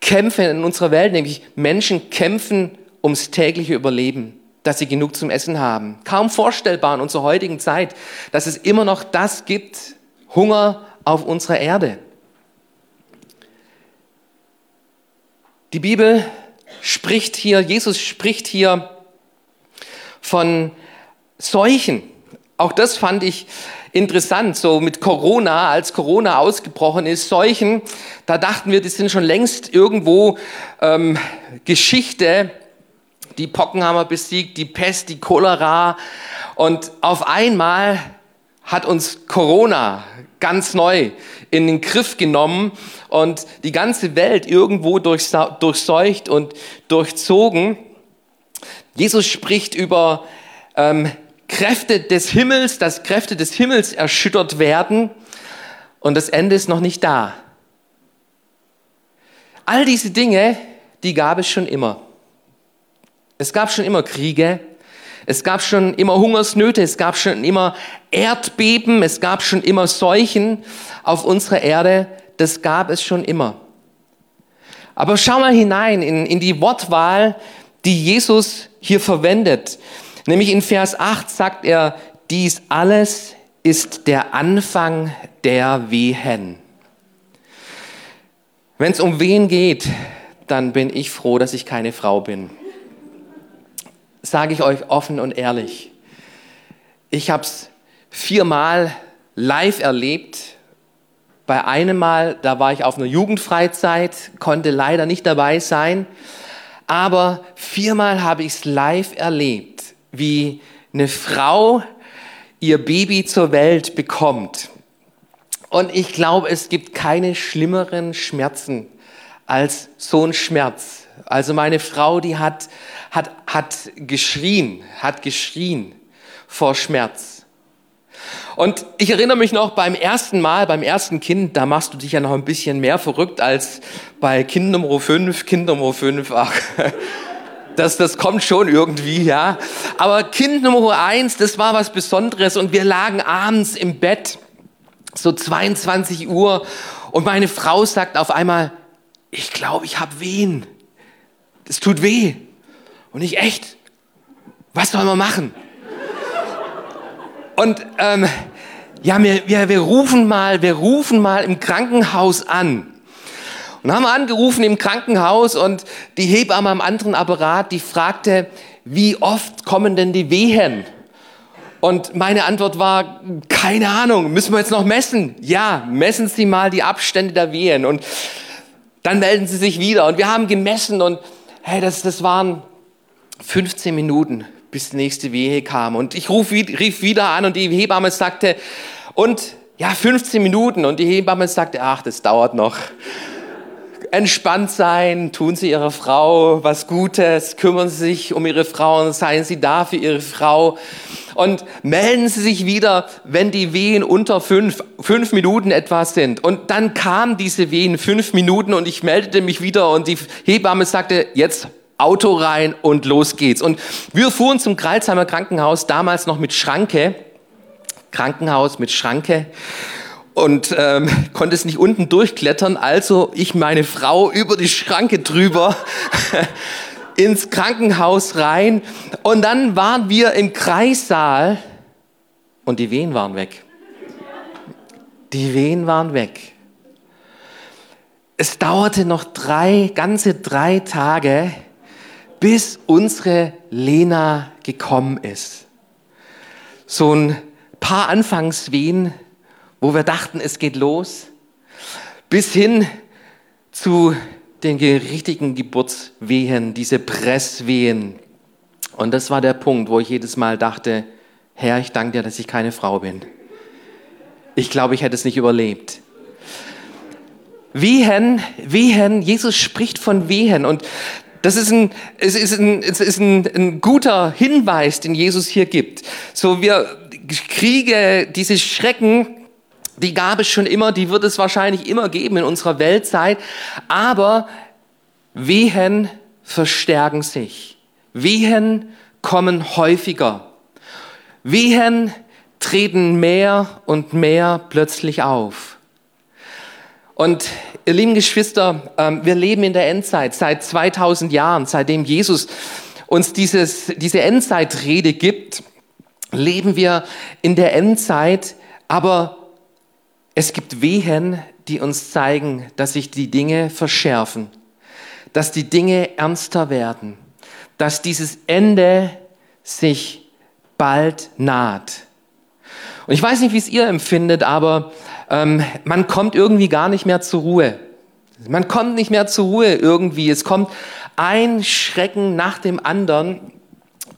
Kämpfe 0.00 0.42
in 0.42 0.64
unserer 0.64 0.90
Welt, 0.90 1.12
nämlich 1.12 1.42
Menschen 1.56 2.10
kämpfen 2.10 2.76
ums 3.02 3.30
tägliche 3.30 3.74
Überleben 3.74 4.38
dass 4.66 4.80
sie 4.80 4.86
genug 4.86 5.14
zum 5.14 5.30
Essen 5.30 5.60
haben. 5.60 5.98
Kaum 6.04 6.28
vorstellbar 6.28 6.96
in 6.96 7.00
unserer 7.00 7.22
heutigen 7.22 7.60
Zeit, 7.60 7.94
dass 8.32 8.46
es 8.46 8.56
immer 8.56 8.84
noch 8.84 9.04
das 9.04 9.44
gibt, 9.44 9.94
Hunger 10.34 10.84
auf 11.04 11.24
unserer 11.24 11.58
Erde. 11.58 11.98
Die 15.72 15.78
Bibel 15.78 16.24
spricht 16.80 17.36
hier, 17.36 17.60
Jesus 17.60 18.00
spricht 18.00 18.46
hier 18.48 18.90
von 20.20 20.72
Seuchen. 21.38 22.02
Auch 22.56 22.72
das 22.72 22.96
fand 22.96 23.22
ich 23.22 23.46
interessant, 23.96 24.56
so 24.56 24.80
mit 24.80 25.00
Corona, 25.00 25.70
als 25.70 25.92
Corona 25.92 26.38
ausgebrochen 26.38 27.06
ist, 27.06 27.28
Seuchen, 27.28 27.82
da 28.26 28.38
dachten 28.38 28.70
wir, 28.70 28.80
die 28.80 28.88
sind 28.88 29.10
schon 29.10 29.24
längst 29.24 29.72
irgendwo 29.74 30.38
ähm, 30.80 31.18
Geschichte 31.64 32.50
die 33.38 33.46
Pocken 33.46 33.84
haben 33.84 33.96
wir 33.96 34.06
besiegt, 34.06 34.56
die 34.56 34.64
Pest, 34.64 35.10
die 35.10 35.20
Cholera. 35.20 35.96
Und 36.54 36.90
auf 37.02 37.26
einmal 37.26 38.00
hat 38.62 38.86
uns 38.86 39.26
Corona 39.26 40.04
ganz 40.40 40.74
neu 40.74 41.10
in 41.50 41.66
den 41.66 41.80
Griff 41.80 42.16
genommen 42.16 42.72
und 43.08 43.46
die 43.62 43.72
ganze 43.72 44.16
Welt 44.16 44.46
irgendwo 44.46 44.98
durchseucht 44.98 46.28
und 46.28 46.54
durchzogen. 46.88 47.78
Jesus 48.94 49.26
spricht 49.26 49.74
über 49.74 50.24
ähm, 50.76 51.10
Kräfte 51.48 52.00
des 52.00 52.28
Himmels, 52.30 52.78
dass 52.78 53.02
Kräfte 53.02 53.36
des 53.36 53.52
Himmels 53.52 53.92
erschüttert 53.92 54.58
werden 54.58 55.10
und 56.00 56.14
das 56.14 56.28
Ende 56.28 56.56
ist 56.56 56.68
noch 56.68 56.80
nicht 56.80 57.02
da. 57.04 57.34
All 59.64 59.84
diese 59.84 60.10
Dinge, 60.10 60.56
die 61.02 61.14
gab 61.14 61.38
es 61.38 61.48
schon 61.48 61.66
immer. 61.66 62.00
Es 63.38 63.52
gab 63.52 63.70
schon 63.70 63.84
immer 63.84 64.02
Kriege, 64.02 64.60
es 65.26 65.42
gab 65.42 65.60
schon 65.60 65.94
immer 65.94 66.18
Hungersnöte, 66.18 66.82
es 66.82 66.96
gab 66.96 67.16
schon 67.16 67.42
immer 67.42 67.74
Erdbeben, 68.12 69.02
es 69.02 69.20
gab 69.20 69.42
schon 69.42 69.62
immer 69.62 69.88
Seuchen 69.88 70.64
auf 71.02 71.24
unserer 71.24 71.62
Erde, 71.62 72.06
das 72.36 72.62
gab 72.62 72.90
es 72.90 73.02
schon 73.02 73.24
immer. 73.24 73.56
Aber 74.94 75.16
schau 75.16 75.40
mal 75.40 75.52
hinein 75.52 76.00
in, 76.00 76.26
in 76.26 76.40
die 76.40 76.60
Wortwahl, 76.60 77.36
die 77.84 78.04
Jesus 78.04 78.68
hier 78.80 79.00
verwendet. 79.00 79.78
Nämlich 80.26 80.50
in 80.50 80.62
Vers 80.62 80.98
8 80.98 81.30
sagt 81.30 81.64
er, 81.64 81.96
dies 82.30 82.62
alles 82.68 83.34
ist 83.62 84.06
der 84.06 84.34
Anfang 84.34 85.14
der 85.44 85.90
Wehen. 85.90 86.58
Wenn 88.78 88.92
es 88.92 89.00
um 89.00 89.20
Wehen 89.20 89.48
geht, 89.48 89.88
dann 90.46 90.72
bin 90.72 90.94
ich 90.94 91.10
froh, 91.10 91.38
dass 91.38 91.54
ich 91.54 91.64
keine 91.64 91.92
Frau 91.92 92.20
bin 92.20 92.50
sage 94.26 94.52
ich 94.52 94.62
euch 94.62 94.88
offen 94.88 95.20
und 95.20 95.36
ehrlich. 95.38 95.90
Ich 97.10 97.30
habe 97.30 97.42
es 97.42 97.70
viermal 98.10 98.92
live 99.34 99.80
erlebt. 99.80 100.38
Bei 101.46 101.64
einem 101.64 101.96
Mal, 101.96 102.36
da 102.42 102.58
war 102.58 102.72
ich 102.72 102.84
auf 102.84 102.96
einer 102.96 103.06
Jugendfreizeit, 103.06 104.32
konnte 104.40 104.70
leider 104.70 105.06
nicht 105.06 105.24
dabei 105.26 105.60
sein. 105.60 106.06
Aber 106.88 107.44
viermal 107.54 108.22
habe 108.22 108.42
ich 108.42 108.54
es 108.54 108.64
live 108.64 109.16
erlebt, 109.16 109.75
wie 110.12 110.60
eine 110.92 111.08
Frau 111.08 111.82
ihr 112.60 112.82
Baby 112.84 113.24
zur 113.24 113.52
Welt 113.52 113.94
bekommt. 113.94 114.70
Und 115.68 115.94
ich 115.94 116.12
glaube, 116.12 116.48
es 116.48 116.68
gibt 116.68 116.94
keine 116.94 117.34
schlimmeren 117.34 118.14
Schmerzen 118.14 118.86
als 119.46 119.88
so 119.96 120.24
ein 120.24 120.32
Schmerz. 120.32 121.06
Also 121.24 121.54
meine 121.54 121.78
Frau, 121.78 122.20
die 122.20 122.36
hat, 122.36 122.68
hat, 123.10 123.30
hat 123.46 123.90
geschrien, 123.96 124.82
hat 125.00 125.22
geschrien 125.22 125.94
vor 126.46 126.74
Schmerz. 126.74 127.46
Und 128.56 128.86
ich 128.96 129.10
erinnere 129.10 129.36
mich 129.36 129.52
noch 129.52 129.70
beim 129.72 129.94
ersten 129.94 130.40
Mal, 130.40 130.66
beim 130.66 130.82
ersten 130.82 131.20
Kind, 131.20 131.56
da 131.56 131.66
machst 131.66 131.92
du 131.92 131.98
dich 131.98 132.12
ja 132.12 132.20
noch 132.20 132.32
ein 132.32 132.44
bisschen 132.44 132.80
mehr 132.80 132.98
verrückt 132.98 133.40
als 133.40 133.80
bei 134.20 134.42
Kind 134.44 134.70
Nummer 134.70 134.98
5, 134.98 135.44
Kind 135.44 135.66
Nummer 135.66 135.92
5, 135.92 136.32
ach, 136.32 136.52
das, 137.76 137.96
das 137.96 138.18
kommt 138.18 138.42
schon 138.42 138.68
irgendwie, 138.68 139.22
ja. 139.22 139.58
Aber 139.98 140.24
Kind 140.24 140.62
Nummer 140.62 140.98
1, 140.98 141.36
das 141.36 141.58
war 141.58 141.74
was 141.74 141.90
Besonderes 141.90 142.56
und 142.56 142.72
wir 142.72 142.84
lagen 142.84 143.20
abends 143.20 143.76
im 143.76 143.98
Bett, 143.98 144.38
so 145.14 145.32
22 145.32 146.28
Uhr 146.28 146.66
und 147.12 147.24
meine 147.24 147.48
Frau 147.48 147.84
sagt 147.84 148.18
auf 148.18 148.30
einmal, 148.30 148.72
ich 149.30 149.52
glaube, 149.52 149.84
ich 149.84 150.00
habe 150.00 150.20
Wehen. 150.20 150.66
Das 151.64 151.80
tut 151.80 152.00
weh. 152.00 152.34
Und 153.12 153.22
ich 153.22 153.38
echt, 153.38 153.76
was 154.72 154.92
soll 154.92 155.04
man 155.04 155.18
machen? 155.18 155.54
Und 157.56 157.84
ähm, 157.98 158.28
ja, 159.02 159.22
wir, 159.22 159.48
wir, 159.48 159.68
wir 159.68 159.80
rufen 159.80 160.28
mal, 160.28 160.62
wir 160.62 160.74
rufen 160.74 161.20
mal 161.20 161.44
im 161.44 161.58
Krankenhaus 161.58 162.46
an. 162.46 162.92
Und 163.86 163.94
haben 163.94 164.04
angerufen 164.04 164.64
im 164.64 164.78
Krankenhaus 164.78 165.54
und 165.54 165.84
die 166.16 166.24
Hebamme 166.24 166.70
am 166.70 166.80
anderen 166.80 167.14
Apparat, 167.14 167.70
die 167.70 167.78
fragte, 167.78 168.48
wie 168.84 169.16
oft 169.22 169.64
kommen 169.64 169.94
denn 169.94 170.12
die 170.12 170.28
Wehen? 170.28 170.84
Und 171.78 172.16
meine 172.16 172.46
Antwort 172.46 172.80
war, 172.80 173.20
keine 173.48 173.88
Ahnung, 173.90 174.32
müssen 174.32 174.52
wir 174.52 174.58
jetzt 174.58 174.72
noch 174.72 174.84
messen? 174.84 175.36
Ja, 175.40 175.86
messen 175.88 176.26
Sie 176.26 176.46
mal 176.46 176.68
die 176.68 176.82
Abstände 176.82 177.32
der 177.32 177.52
Wehen. 177.52 177.86
Und 177.86 178.02
dann 179.04 179.20
melden 179.20 179.46
Sie 179.46 179.56
sich 179.56 179.78
wieder. 179.78 180.08
Und 180.08 180.18
wir 180.18 180.26
haben 180.26 180.48
gemessen 180.48 181.00
und 181.00 181.20
hey, 181.62 181.80
das, 181.80 182.02
das 182.02 182.24
waren 182.24 182.62
15 183.40 183.94
Minuten, 183.94 184.46
bis 184.72 184.90
die 184.90 184.96
nächste 184.96 185.30
Wehe 185.30 185.62
kam. 185.62 185.94
Und 185.94 186.16
ich 186.16 186.28
ruf, 186.28 186.50
rief 186.50 187.02
wieder 187.02 187.28
an 187.28 187.44
und 187.44 187.54
die 187.54 187.68
Hebamme 187.68 188.10
sagte, 188.10 188.56
und 189.14 189.54
ja, 189.78 189.90
15 189.90 190.42
Minuten. 190.42 190.84
Und 190.84 190.98
die 190.98 191.06
Hebamme 191.06 191.46
sagte, 191.46 191.80
ach, 191.80 192.02
das 192.02 192.20
dauert 192.20 192.54
noch 192.54 192.78
entspannt 194.10 194.70
sein, 194.70 195.32
tun 195.32 195.56
Sie 195.56 195.70
Ihrer 195.70 195.90
Frau 195.90 196.62
was 196.64 196.86
Gutes, 196.86 197.56
kümmern 197.56 197.88
Sie 197.88 197.96
sich 197.96 198.34
um 198.34 198.46
Ihre 198.46 198.64
Frau 198.64 199.04
und 199.04 199.14
seien 199.14 199.44
Sie 199.44 199.60
da 199.60 199.84
für 199.84 199.96
Ihre 199.96 200.20
Frau. 200.20 200.78
Und 201.34 201.64
melden 201.82 202.28
Sie 202.28 202.40
sich 202.40 202.66
wieder, 202.66 203.06
wenn 203.24 203.50
die 203.50 203.72
Wehen 203.72 204.02
unter 204.02 204.40
fünf, 204.40 204.82
fünf 205.00 205.32
Minuten 205.32 205.70
etwas 205.70 206.14
sind. 206.14 206.42
Und 206.42 206.70
dann 206.70 206.94
kamen 206.94 207.36
diese 207.36 207.70
Wehen 207.70 207.98
fünf 207.98 208.32
Minuten 208.32 208.74
und 208.74 208.88
ich 208.88 209.02
meldete 209.02 209.40
mich 209.42 209.60
wieder 209.60 209.90
und 209.90 210.08
die 210.08 210.18
Hebamme 210.44 210.86
sagte, 210.86 211.26
jetzt 211.34 211.68
Auto 211.98 212.34
rein 212.34 212.74
und 212.82 213.04
los 213.04 213.36
geht's. 213.36 213.62
Und 213.62 213.78
wir 214.12 214.30
fuhren 214.30 214.58
zum 214.58 214.76
Kreilsheimer 214.76 215.24
Krankenhaus, 215.24 215.86
damals 215.86 216.26
noch 216.26 216.38
mit 216.38 216.52
Schranke. 216.52 217.14
Krankenhaus 218.10 218.78
mit 218.78 218.90
Schranke 218.90 219.46
und 220.36 220.74
ähm, 220.76 221.08
konnte 221.32 221.54
es 221.54 221.64
nicht 221.64 221.78
unten 221.78 222.10
durchklettern, 222.10 222.76
also 222.76 223.30
ich 223.34 223.54
meine 223.54 223.84
Frau 223.84 224.30
über 224.30 224.58
die 224.58 224.68
Schranke 224.68 225.20
drüber 225.20 225.74
ins 227.16 227.48
Krankenhaus 227.48 228.36
rein 228.36 228.82
und 229.22 229.40
dann 229.40 229.76
waren 229.76 230.10
wir 230.10 230.34
im 230.34 230.52
Kreissaal 230.52 231.56
und 232.66 232.80
die 232.80 232.90
Wehen 232.90 233.14
waren 233.14 233.34
weg. 233.34 233.64
Die 235.32 235.54
Wehen 235.54 235.86
waren 235.86 236.12
weg. 236.12 236.52
Es 238.36 238.58
dauerte 238.58 239.06
noch 239.06 239.24
drei, 239.24 239.90
ganze 239.94 240.34
drei 240.34 240.80
Tage, 240.80 241.50
bis 242.40 242.78
unsere 242.84 243.54
Lena 243.70 244.52
gekommen 244.64 245.16
ist. 245.16 245.64
So 246.84 247.14
ein 247.14 247.38
paar 247.80 248.10
Anfangswehen 248.10 249.14
wo 249.86 249.94
wir 249.94 250.02
dachten, 250.02 250.40
es 250.40 250.58
geht 250.58 250.74
los, 250.74 251.28
bis 252.28 252.52
hin 252.52 252.88
zu 253.70 254.16
den 254.64 254.78
richtigen 254.78 255.54
Geburtswehen, 255.54 256.74
diese 256.74 256.98
Presswehen. 256.98 258.18
Und 258.96 259.14
das 259.14 259.30
war 259.30 259.40
der 259.40 259.54
Punkt, 259.54 259.88
wo 259.88 260.00
ich 260.00 260.08
jedes 260.08 260.36
Mal 260.36 260.58
dachte, 260.58 261.04
Herr, 261.54 261.78
ich 261.78 261.92
danke 261.92 262.18
dir, 262.18 262.24
dass 262.24 262.40
ich 262.40 262.48
keine 262.48 262.72
Frau 262.72 262.98
bin. 262.98 263.20
Ich 264.56 264.70
glaube, 264.70 264.96
ich 264.96 265.02
hätte 265.02 265.14
es 265.14 265.24
nicht 265.24 265.36
überlebt. 265.36 266.00
Wehen, 267.72 268.42
Wehen, 268.56 269.22
Jesus 269.22 269.54
spricht 269.54 270.00
von 270.00 270.28
Wehen 270.28 270.66
und 270.66 270.82
das 271.42 271.54
ist 271.54 271.70
ein, 271.70 271.92
es 272.18 272.34
ist 272.34 272.58
ein, 272.58 272.82
es 272.82 272.98
ist 272.98 273.20
ein, 273.20 273.46
ein 273.54 273.80
guter 273.80 274.32
Hinweis, 274.32 274.98
den 274.98 275.14
Jesus 275.14 275.46
hier 275.46 275.66
gibt. 275.66 276.02
So, 276.34 276.60
wir 276.60 276.88
Kriege, 277.28 278.26
diese 278.34 278.58
Schrecken, 278.58 279.45
die 279.96 280.14
gab 280.14 280.40
es 280.40 280.48
schon 280.48 280.66
immer, 280.66 280.92
die 280.92 281.10
wird 281.10 281.24
es 281.24 281.38
wahrscheinlich 281.38 281.88
immer 281.88 282.08
geben 282.08 282.36
in 282.36 282.44
unserer 282.44 282.78
Weltzeit, 282.78 283.38
aber 283.88 284.48
Wehen 285.34 286.10
verstärken 286.42 287.22
sich. 287.22 287.78
Wehen 288.12 288.94
kommen 289.22 289.76
häufiger. 289.76 290.52
Wehen 291.42 292.12
treten 292.58 293.16
mehr 293.20 293.82
und 293.86 294.12
mehr 294.12 294.60
plötzlich 294.70 295.22
auf. 295.22 295.76
Und 297.14 297.48
ihr 297.86 297.94
lieben 297.94 298.14
Geschwister, 298.14 298.92
ähm, 298.98 299.24
wir 299.24 299.34
leben 299.34 299.62
in 299.62 299.72
der 299.72 299.88
Endzeit 299.88 300.34
seit 300.34 300.62
2000 300.62 301.32
Jahren, 301.32 301.66
seitdem 301.66 302.04
Jesus 302.04 302.46
uns 303.06 303.32
dieses, 303.32 303.92
diese 303.96 304.20
Endzeitrede 304.20 305.12
gibt, 305.12 305.62
leben 306.32 306.76
wir 306.76 307.04
in 307.42 307.54
der 307.56 307.74
Endzeit, 307.74 308.56
aber 308.88 309.45
es 310.36 310.52
gibt 310.52 310.82
Wehen, 310.82 311.42
die 311.66 311.80
uns 311.80 312.10
zeigen, 312.10 312.66
dass 312.76 312.92
sich 312.92 313.10
die 313.10 313.30
Dinge 313.30 313.70
verschärfen, 313.70 314.48
dass 315.32 315.50
die 315.50 315.64
Dinge 315.64 316.18
ernster 316.18 316.68
werden, 316.68 317.16
dass 317.78 318.02
dieses 318.02 318.38
Ende 318.46 319.10
sich 319.64 320.28
bald 320.76 321.30
naht. 321.38 322.02
Und 323.06 323.14
ich 323.14 323.22
weiß 323.22 323.40
nicht, 323.40 323.54
wie 323.54 323.58
es 323.58 323.68
ihr 323.68 323.88
empfindet, 323.88 324.42
aber 324.42 324.92
ähm, 325.30 325.64
man 325.84 326.06
kommt 326.06 326.34
irgendwie 326.34 326.68
gar 326.68 326.90
nicht 326.90 327.06
mehr 327.06 327.22
zur 327.22 327.40
Ruhe. 327.40 327.78
Man 328.46 328.68
kommt 328.68 328.94
nicht 328.94 329.10
mehr 329.10 329.26
zur 329.26 329.46
Ruhe 329.46 329.74
irgendwie. 329.74 330.28
Es 330.28 330.44
kommt 330.44 330.70
ein 331.16 331.64
Schrecken 331.64 332.36
nach 332.36 332.58
dem 332.58 332.84
anderen. 332.84 333.52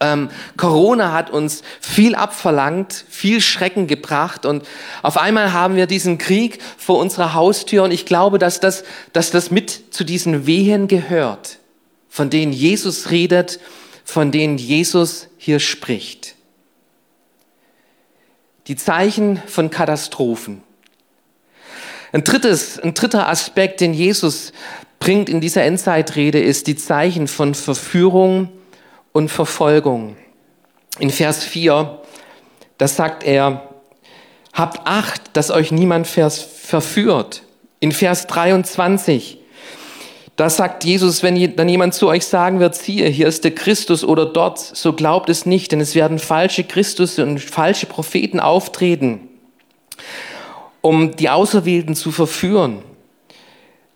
Ähm, 0.01 0.31
Corona 0.57 1.13
hat 1.13 1.31
uns 1.31 1.63
viel 1.81 2.15
abverlangt, 2.15 3.05
viel 3.09 3.41
Schrecken 3.41 3.87
gebracht 3.87 4.47
und 4.47 4.65
auf 5.03 5.17
einmal 5.17 5.53
haben 5.53 5.75
wir 5.75 5.87
diesen 5.87 6.19
Krieg 6.19 6.61
vor 6.77 6.99
unserer 6.99 7.35
Haustür 7.35 7.83
und 7.83 7.91
ich 7.91 8.07
glaube, 8.07 8.39
dass 8.39 8.61
das, 8.61 8.85
dass 9.13 9.31
das 9.31 9.51
mit 9.51 9.95
zu 9.95 10.05
diesen 10.05 10.47
Wehen 10.47 10.87
gehört, 10.87 11.59
von 12.09 12.31
denen 12.31 12.53
Jesus 12.53 13.11
redet, 13.11 13.59
von 14.05 14.31
denen 14.31 14.57
Jesus 14.57 15.29
hier 15.37 15.59
spricht. 15.59 16.37
Die 18.69 18.77
Zeichen 18.77 19.43
von 19.47 19.71
Katastrophen. 19.71 20.63
Ein, 22.13 22.25
drittes, 22.25 22.79
ein 22.79 22.95
dritter 22.95 23.29
Aspekt, 23.29 23.81
den 23.81 23.93
Jesus 23.93 24.53
bringt 24.99 25.29
in 25.29 25.41
dieser 25.41 25.63
Endzeitrede, 25.65 26.41
ist 26.41 26.67
die 26.67 26.77
Zeichen 26.77 27.29
von 27.29 27.55
Verführung 27.55 28.51
und 29.18 29.28
Verfolgung. 29.31 30.16
In 31.00 31.11
Vers 31.11 31.42
4, 31.42 31.98
da 32.78 32.87
sagt 32.87 33.24
er, 33.24 33.68
habt 34.52 34.87
Acht, 34.87 35.22
dass 35.33 35.50
euch 35.50 35.72
niemand 35.72 36.07
verführt. 36.07 37.42
In 37.81 37.90
Vers 37.90 38.28
23, 38.28 39.38
da 40.37 40.48
sagt 40.48 40.85
Jesus, 40.85 41.24
wenn 41.24 41.57
dann 41.57 41.68
jemand 41.68 41.94
zu 41.94 42.07
euch 42.07 42.26
sagen 42.26 42.61
wird, 42.61 42.76
siehe, 42.76 43.09
hier 43.09 43.26
ist 43.26 43.42
der 43.42 43.57
Christus 43.57 44.04
oder 44.04 44.24
dort, 44.24 44.61
so 44.61 44.92
glaubt 44.92 45.28
es 45.28 45.46
nicht, 45.46 45.72
denn 45.72 45.81
es 45.81 45.96
werden 45.96 46.20
falsche 46.20 46.62
Christus 46.62 47.18
und 47.18 47.40
falsche 47.40 47.87
Propheten 47.87 48.38
auftreten, 48.38 49.28
um 50.81 51.16
die 51.16 51.28
Auserwählten 51.28 51.96
zu 51.96 52.12
verführen. 52.12 52.85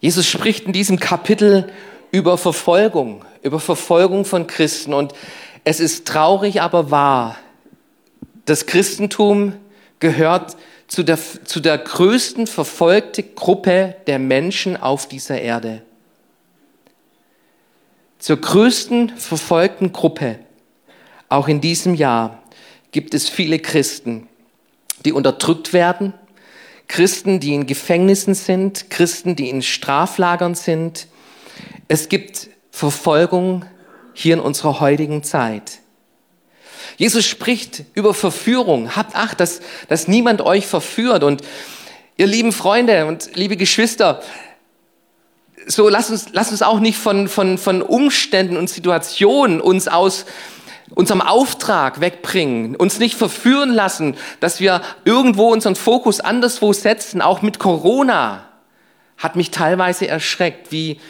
Jesus 0.01 0.27
spricht 0.27 0.67
in 0.67 0.73
diesem 0.73 0.99
Kapitel 0.99 1.71
über 2.13 2.39
Verfolgung, 2.39 3.25
über 3.43 3.59
Verfolgung 3.59 4.25
von 4.25 4.47
Christen. 4.47 4.95
Und 4.95 5.13
es 5.65 5.81
ist 5.81 6.07
traurig, 6.07 6.63
aber 6.63 6.93
wahr. 6.93 7.37
Das 8.45 8.67
Christentum 8.67 9.55
gehört 9.99 10.57
zu 10.87 11.03
der, 11.03 11.19
zu 11.19 11.61
der 11.61 11.79
größten 11.79 12.47
verfolgte 12.47 13.23
Gruppe 13.23 13.97
der 14.07 14.19
Menschen 14.19 14.77
auf 14.77 15.09
dieser 15.09 15.41
Erde. 15.41 15.83
Zur 18.19 18.37
größten 18.37 19.17
verfolgten 19.17 19.93
Gruppe, 19.93 20.39
auch 21.29 21.49
in 21.49 21.61
diesem 21.61 21.95
Jahr, 21.95 22.43
gibt 22.93 23.15
es 23.15 23.29
viele 23.29 23.59
Christen, 23.59 24.29
die 25.05 25.13
unterdrückt 25.13 25.73
werden, 25.73 26.13
Christen, 26.89 27.41
die 27.41 27.55
in 27.55 27.67
Gefängnissen 27.67 28.35
sind, 28.35 28.91
Christen, 28.91 29.35
die 29.35 29.49
in 29.49 29.63
Straflagern 29.63 30.55
sind. 30.55 31.09
Es 31.89 32.09
gibt 32.09 32.49
Verfolgung 32.71 33.65
hier 34.15 34.35
in 34.35 34.41
unserer 34.41 34.81
heutigen 34.81 35.23
Zeit. 35.23 35.81
Jesus 36.97 37.25
spricht 37.25 37.85
über 37.95 38.15
Verführung. 38.15 38.97
Habt 38.97 39.17
Acht, 39.17 39.41
dass, 39.41 39.61
dass 39.89 40.09
niemand 40.09 40.41
euch 40.41 40.67
verführt. 40.67 41.25
Und 41.25 41.43
ihr 42.17 42.27
lieben 42.27 42.53
Freunde 42.53 43.07
und 43.07 43.35
liebe 43.35 43.57
Geschwister, 43.57 44.23
so 45.67 45.89
lasst 45.89 46.11
uns, 46.11 46.27
lasst 46.33 46.51
uns 46.51 46.63
auch 46.63 46.81
nicht 46.81 46.99
von, 46.99 47.29
von, 47.29 47.59
von 47.59 47.83
Umständen 47.83 48.57
und 48.57 48.69
Situationen 48.69 49.61
uns 49.61 49.89
aus 49.89 50.27
unserem 50.95 51.23
Auftrag 51.23 52.01
wegbringen, 52.01 52.77
uns 52.77 52.99
nicht 52.99 53.17
verführen 53.17 53.71
lassen, 53.71 54.17
dass 54.41 54.61
wir 54.61 54.83
irgendwo 55.05 55.51
unseren 55.51 55.77
Fokus 55.77 56.21
anderswo 56.21 56.73
setzen. 56.73 57.23
Auch 57.23 57.43
mit 57.43 57.59
Corona 57.59 58.45
hat 59.17 59.37
mich 59.37 59.51
teilweise 59.51 60.07
erschreckt, 60.09 60.73
wie, 60.73 61.01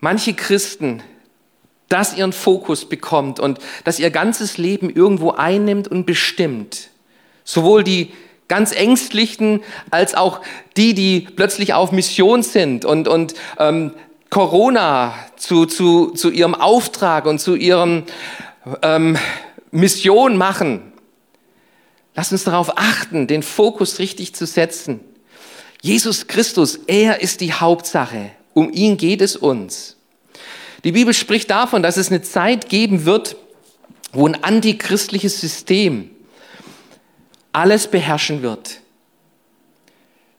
manche 0.00 0.34
Christen 0.34 1.02
das 1.88 2.16
ihren 2.16 2.32
Fokus 2.32 2.88
bekommt 2.88 3.40
und 3.40 3.58
das 3.84 3.98
ihr 3.98 4.10
ganzes 4.10 4.58
Leben 4.58 4.90
irgendwo 4.90 5.32
einnimmt 5.32 5.88
und 5.88 6.06
bestimmt. 6.06 6.88
Sowohl 7.44 7.82
die 7.82 8.12
ganz 8.48 8.72
Ängstlichen 8.72 9.62
als 9.90 10.14
auch 10.14 10.40
die, 10.76 10.94
die 10.94 11.20
plötzlich 11.20 11.74
auf 11.74 11.92
Mission 11.92 12.42
sind 12.42 12.84
und, 12.84 13.08
und 13.08 13.34
ähm, 13.58 13.92
Corona 14.30 15.14
zu, 15.36 15.66
zu, 15.66 16.10
zu 16.10 16.30
ihrem 16.30 16.54
Auftrag 16.54 17.26
und 17.26 17.40
zu 17.40 17.56
ihrem 17.56 18.04
ähm, 18.82 19.18
Mission 19.72 20.36
machen. 20.36 20.92
Lass 22.14 22.30
uns 22.30 22.44
darauf 22.44 22.76
achten, 22.76 23.26
den 23.26 23.42
Fokus 23.42 23.98
richtig 23.98 24.34
zu 24.34 24.46
setzen. 24.46 25.00
Jesus 25.82 26.28
Christus, 26.28 26.76
er 26.86 27.20
ist 27.20 27.40
die 27.40 27.52
Hauptsache. 27.52 28.30
Um 28.54 28.72
ihn 28.72 28.96
geht 28.96 29.20
es 29.22 29.36
uns. 29.36 29.96
Die 30.84 30.92
Bibel 30.92 31.14
spricht 31.14 31.50
davon, 31.50 31.82
dass 31.82 31.96
es 31.96 32.08
eine 32.08 32.22
Zeit 32.22 32.68
geben 32.68 33.04
wird, 33.04 33.36
wo 34.12 34.26
ein 34.26 34.42
antichristliches 34.42 35.40
System 35.40 36.10
alles 37.52 37.88
beherrschen 37.88 38.42
wird. 38.42 38.80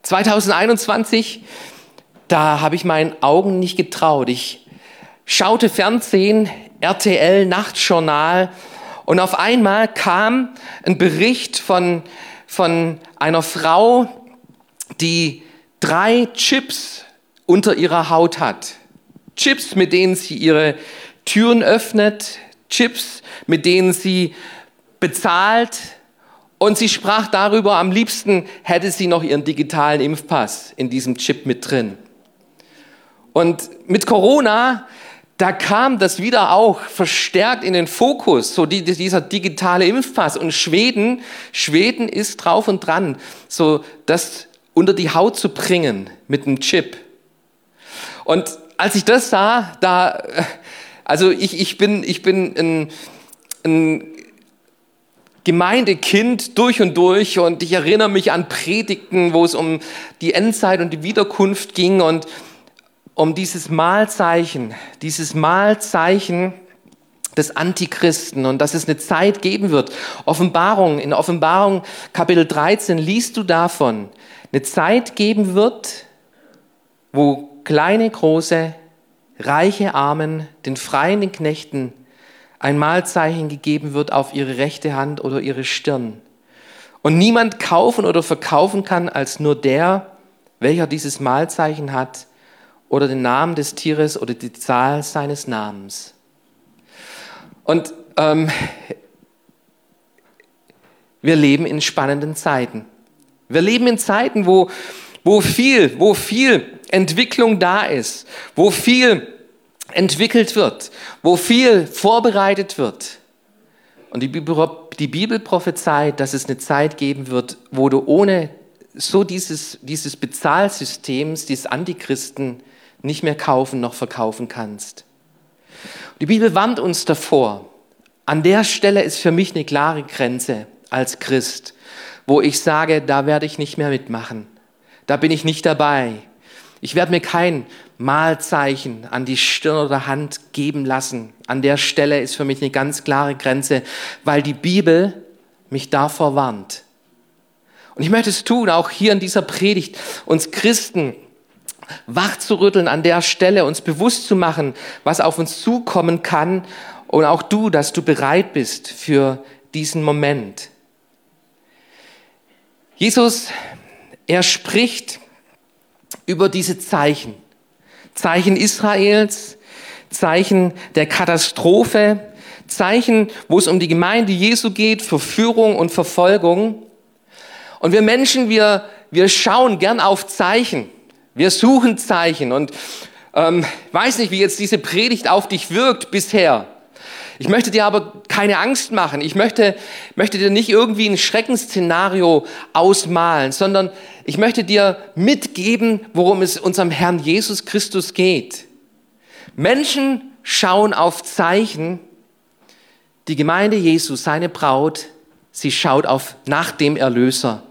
2021, 0.04 1.44
da 2.28 2.60
habe 2.60 2.76
ich 2.76 2.86
meinen 2.86 3.16
Augen 3.22 3.60
nicht 3.60 3.78
getraut. 3.78 4.30
Ich 4.30 4.66
schaute 5.26 5.70
Fernsehen, 5.70 6.50
RTL, 6.80 7.46
Nachtjournal 7.46 8.52
und 9.06 9.20
auf 9.20 9.38
einmal 9.38 9.88
kam 9.88 10.50
ein 10.84 10.98
Bericht 10.98 11.60
von, 11.60 12.02
von 12.48 13.00
einer 13.18 13.44
Frau, 13.44 14.26
die 15.00 15.44
drei 15.80 16.28
Chips 16.34 17.06
unter 17.52 17.76
ihrer 17.76 18.10
Haut 18.10 18.40
hat. 18.40 18.76
Chips, 19.36 19.76
mit 19.76 19.92
denen 19.92 20.16
sie 20.16 20.38
ihre 20.38 20.76
Türen 21.26 21.64
öffnet, 21.64 22.40
Chips, 22.70 23.22
mit 23.46 23.66
denen 23.66 23.92
sie 23.92 24.34
bezahlt. 25.02 25.78
Und 26.58 26.78
sie 26.78 26.88
sprach 26.88 27.28
darüber, 27.28 27.76
am 27.76 27.92
liebsten 27.92 28.46
hätte 28.64 28.90
sie 28.92 29.08
noch 29.08 29.22
ihren 29.24 29.44
digitalen 29.44 30.00
Impfpass 30.00 30.74
in 30.78 30.90
diesem 30.90 31.18
Chip 31.18 31.46
mit 31.46 31.70
drin. 31.70 31.98
Und 33.34 33.70
mit 33.90 34.06
Corona, 34.06 34.88
da 35.38 35.52
kam 35.52 36.00
das 36.00 36.22
wieder 36.22 36.52
auch 36.54 36.80
verstärkt 36.80 37.66
in 37.66 37.74
den 37.74 37.88
Fokus, 37.88 38.56
so 38.56 38.66
die, 38.66 38.84
dieser 38.84 39.20
digitale 39.20 39.86
Impfpass. 39.88 40.38
Und 40.38 40.54
Schweden, 40.54 41.22
Schweden 41.52 42.08
ist 42.08 42.38
drauf 42.38 42.70
und 42.70 42.80
dran, 42.80 43.18
so 43.50 43.84
das 44.06 44.48
unter 44.74 44.94
die 44.94 45.10
Haut 45.10 45.36
zu 45.36 45.50
bringen 45.50 46.10
mit 46.30 46.48
einem 46.48 46.62
Chip. 46.62 46.96
Und 48.32 48.58
als 48.78 48.96
ich 48.96 49.04
das 49.04 49.30
sah, 49.30 49.74
da, 49.82 50.24
also 51.04 51.32
ich, 51.32 51.60
ich 51.60 51.78
bin, 51.78 52.02
ich 52.02 52.22
bin 52.22 52.56
ein, 52.58 52.88
ein 53.66 54.08
Gemeindekind 55.44 56.58
durch 56.58 56.82
und 56.82 56.96
durch 56.96 57.40
und 57.40 57.62
ich 57.62 57.74
erinnere 57.74 58.08
mich 58.08 58.32
an 58.32 58.48
Predigten, 58.48 59.34
wo 59.34 59.44
es 59.44 59.54
um 59.54 59.82
die 60.22 60.34
Endzeit 60.34 60.80
und 60.80 60.92
die 60.92 61.04
Wiederkunft 61.04 61.76
ging 61.76 62.00
und 62.00 62.26
um 63.16 63.36
dieses 63.36 63.68
Mahlzeichen, 63.68 64.76
dieses 65.02 65.34
Mahlzeichen 65.34 66.54
des 67.36 67.58
Antichristen 67.58 68.46
und 68.46 68.60
dass 68.60 68.74
es 68.76 68.88
eine 68.88 68.96
Zeit 68.96 69.42
geben 69.42 69.72
wird. 69.72 69.92
Offenbarung, 70.24 71.00
in 71.00 71.12
Offenbarung 71.12 71.84
Kapitel 72.14 72.46
13 72.46 72.98
liest 72.98 73.36
du 73.36 73.44
davon, 73.44 74.08
eine 74.54 74.62
Zeit 74.62 75.18
geben 75.18 75.54
wird, 75.54 76.06
wo 77.12 77.51
kleine, 77.64 78.10
große, 78.10 78.74
reiche, 79.40 79.96
armen, 79.96 80.48
den 80.66 80.78
freien, 80.78 81.32
Knechten 81.32 81.94
ein 82.62 82.78
Mahlzeichen 82.78 83.50
gegeben 83.50 83.94
wird 83.94 84.14
auf 84.14 84.36
ihre 84.36 84.58
rechte 84.58 84.94
Hand 84.94 85.24
oder 85.24 85.42
ihre 85.42 85.64
Stirn. 85.64 86.22
Und 87.02 87.18
niemand 87.18 87.60
kaufen 87.60 88.06
oder 88.06 88.22
verkaufen 88.22 88.84
kann 88.84 89.10
als 89.10 89.40
nur 89.40 89.60
der, 89.60 90.12
welcher 90.60 90.86
dieses 90.86 91.20
Mahlzeichen 91.20 91.92
hat 91.92 92.28
oder 92.88 93.08
den 93.08 93.24
Namen 93.24 93.56
des 93.56 93.74
Tieres 93.74 94.22
oder 94.22 94.36
die 94.36 94.54
Zahl 94.54 95.02
seines 95.02 95.48
Namens. 95.48 96.14
Und 97.64 97.94
ähm, 98.18 98.52
wir 101.24 101.36
leben 101.36 101.66
in 101.66 101.82
spannenden 101.82 102.36
Zeiten. 102.36 102.86
Wir 103.50 103.62
leben 103.62 103.88
in 103.88 103.98
Zeiten, 103.98 104.46
wo, 104.46 104.70
wo 105.24 105.42
viel, 105.42 106.00
wo 106.00 106.14
viel 106.14 106.71
Entwicklung 106.92 107.60
da 107.60 107.84
ist, 107.84 108.28
wo 108.56 108.72
viel 108.72 109.28
entwickelt 109.92 110.56
wird, 110.56 110.92
wo 111.22 111.36
viel 111.36 111.88
vorbereitet 111.88 112.78
wird. 112.78 113.20
Und 114.10 114.22
die 114.22 114.28
Bibel, 114.28 114.70
die 115.00 115.08
Bibel 115.08 115.40
prophezeit, 115.40 116.20
dass 116.20 116.34
es 116.34 116.46
eine 116.46 116.58
Zeit 116.58 116.98
geben 116.98 117.28
wird, 117.28 117.58
wo 117.72 117.90
du 117.90 118.04
ohne 118.06 118.50
so 118.94 119.24
dieses, 119.24 119.80
dieses 119.82 120.18
Bezahlsystems, 120.18 121.46
dieses 121.46 121.66
Antichristen 121.66 122.62
nicht 123.02 123.24
mehr 123.24 123.36
kaufen 123.36 123.80
noch 123.80 123.94
verkaufen 123.94 124.48
kannst. 124.48 125.06
Die 126.20 126.26
Bibel 126.26 126.54
warnt 126.54 126.80
uns 126.80 127.06
davor. 127.06 127.70
An 128.26 128.44
der 128.44 128.64
Stelle 128.64 129.02
ist 129.02 129.18
für 129.18 129.32
mich 129.32 129.56
eine 129.56 129.66
klare 129.66 130.04
Grenze 130.04 130.68
als 130.90 131.20
Christ 131.20 131.74
wo 132.32 132.42
ich 132.42 132.62
sage, 132.62 133.02
da 133.02 133.26
werde 133.26 133.46
ich 133.46 133.58
nicht 133.58 133.78
mehr 133.78 133.90
mitmachen. 133.90 134.48
Da 135.06 135.18
bin 135.18 135.32
ich 135.32 135.44
nicht 135.44 135.66
dabei. 135.66 136.14
Ich 136.82 136.96
werde 136.96 137.12
mir 137.12 137.20
kein 137.20 137.68
Mahlzeichen 138.00 139.08
an 139.10 139.24
die 139.24 139.38
Stirn 139.38 139.86
oder 139.86 140.08
Hand 140.08 140.52
geben 140.52 140.84
lassen. 140.84 141.32
An 141.46 141.62
der 141.62 141.78
Stelle 141.78 142.20
ist 142.20 142.36
für 142.36 142.44
mich 142.44 142.60
eine 142.60 142.72
ganz 142.72 143.04
klare 143.04 143.36
Grenze, 143.36 143.84
weil 144.24 144.42
die 144.42 144.56
Bibel 144.56 145.24
mich 145.70 145.92
davor 145.92 146.36
warnt. 146.36 146.84
Und 147.94 148.04
ich 148.04 148.10
möchte 148.10 148.32
es 148.32 148.44
tun, 148.44 148.70
auch 148.70 148.90
hier 148.90 149.12
in 149.12 149.20
dieser 149.20 149.44
Predigt, 149.44 149.98
uns 150.26 150.50
Christen 150.50 151.14
wach 152.08 152.38
zu 152.38 152.56
rütteln 152.56 152.88
an 152.88 153.04
der 153.04 153.22
Stelle, 153.22 153.66
uns 153.66 153.82
bewusst 153.82 154.26
zu 154.28 154.36
machen, 154.36 154.74
was 155.04 155.22
auf 155.22 155.38
uns 155.38 155.62
zukommen 155.62 156.24
kann 156.24 156.66
und 157.08 157.26
auch 157.26 157.44
du, 157.44 157.70
dass 157.70 157.94
du 157.94 158.02
bereit 158.02 158.54
bist 158.54 158.88
für 158.90 159.44
diesen 159.74 160.02
Moment. 160.02 160.70
Jesus, 162.96 163.48
er 164.26 164.42
spricht 164.44 165.21
über 166.26 166.50
diese 166.50 166.80
Zeichen. 166.80 167.36
Zeichen 168.14 168.56
Israels, 168.58 169.58
Zeichen 170.10 170.74
der 170.96 171.06
Katastrophe, 171.06 172.20
Zeichen, 172.68 173.30
wo 173.48 173.60
es 173.60 173.68
um 173.68 173.80
die 173.80 173.88
Gemeinde 173.88 174.32
Jesu 174.32 174.72
geht, 174.72 175.02
Verführung 175.02 175.76
und 175.76 175.92
Verfolgung. 175.92 176.84
Und 177.80 177.92
wir 177.92 178.02
Menschen, 178.02 178.50
wir, 178.50 178.86
wir 179.12 179.28
schauen 179.30 179.80
gern 179.80 180.00
auf 180.00 180.28
Zeichen. 180.28 180.90
Wir 181.34 181.52
suchen 181.52 181.98
Zeichen. 181.98 182.52
Und 182.52 182.72
ähm, 183.34 183.66
weiß 183.92 184.20
nicht, 184.20 184.32
wie 184.32 184.40
jetzt 184.40 184.60
diese 184.60 184.78
Predigt 184.78 185.30
auf 185.30 185.48
dich 185.48 185.72
wirkt 185.72 186.12
bisher. 186.12 186.68
Ich 187.42 187.50
möchte 187.50 187.72
dir 187.72 187.86
aber 187.86 188.22
keine 188.28 188.60
Angst 188.60 188.92
machen. 188.92 189.20
Ich 189.20 189.34
möchte, 189.34 189.76
möchte 190.14 190.38
dir 190.38 190.52
nicht 190.52 190.70
irgendwie 190.70 191.10
ein 191.10 191.18
Schreckensszenario 191.18 192.46
ausmalen, 192.72 193.52
sondern 193.52 193.90
ich 194.26 194.38
möchte 194.38 194.64
dir 194.64 194.98
mitgeben, 195.16 196.02
worum 196.14 196.44
es 196.44 196.60
unserem 196.60 196.92
Herrn 196.92 197.18
Jesus 197.18 197.66
Christus 197.66 198.14
geht. 198.14 198.68
Menschen 199.56 200.22
schauen 200.44 200.94
auf 200.94 201.24
Zeichen. 201.24 202.00
Die 203.28 203.36
Gemeinde 203.36 203.76
Jesu, 203.76 204.16
seine 204.16 204.48
Braut, 204.48 205.08
sie 205.52 205.72
schaut 205.72 206.06
auf 206.06 206.36
nach 206.46 206.70
dem 206.70 206.96
Erlöser. 206.96 207.64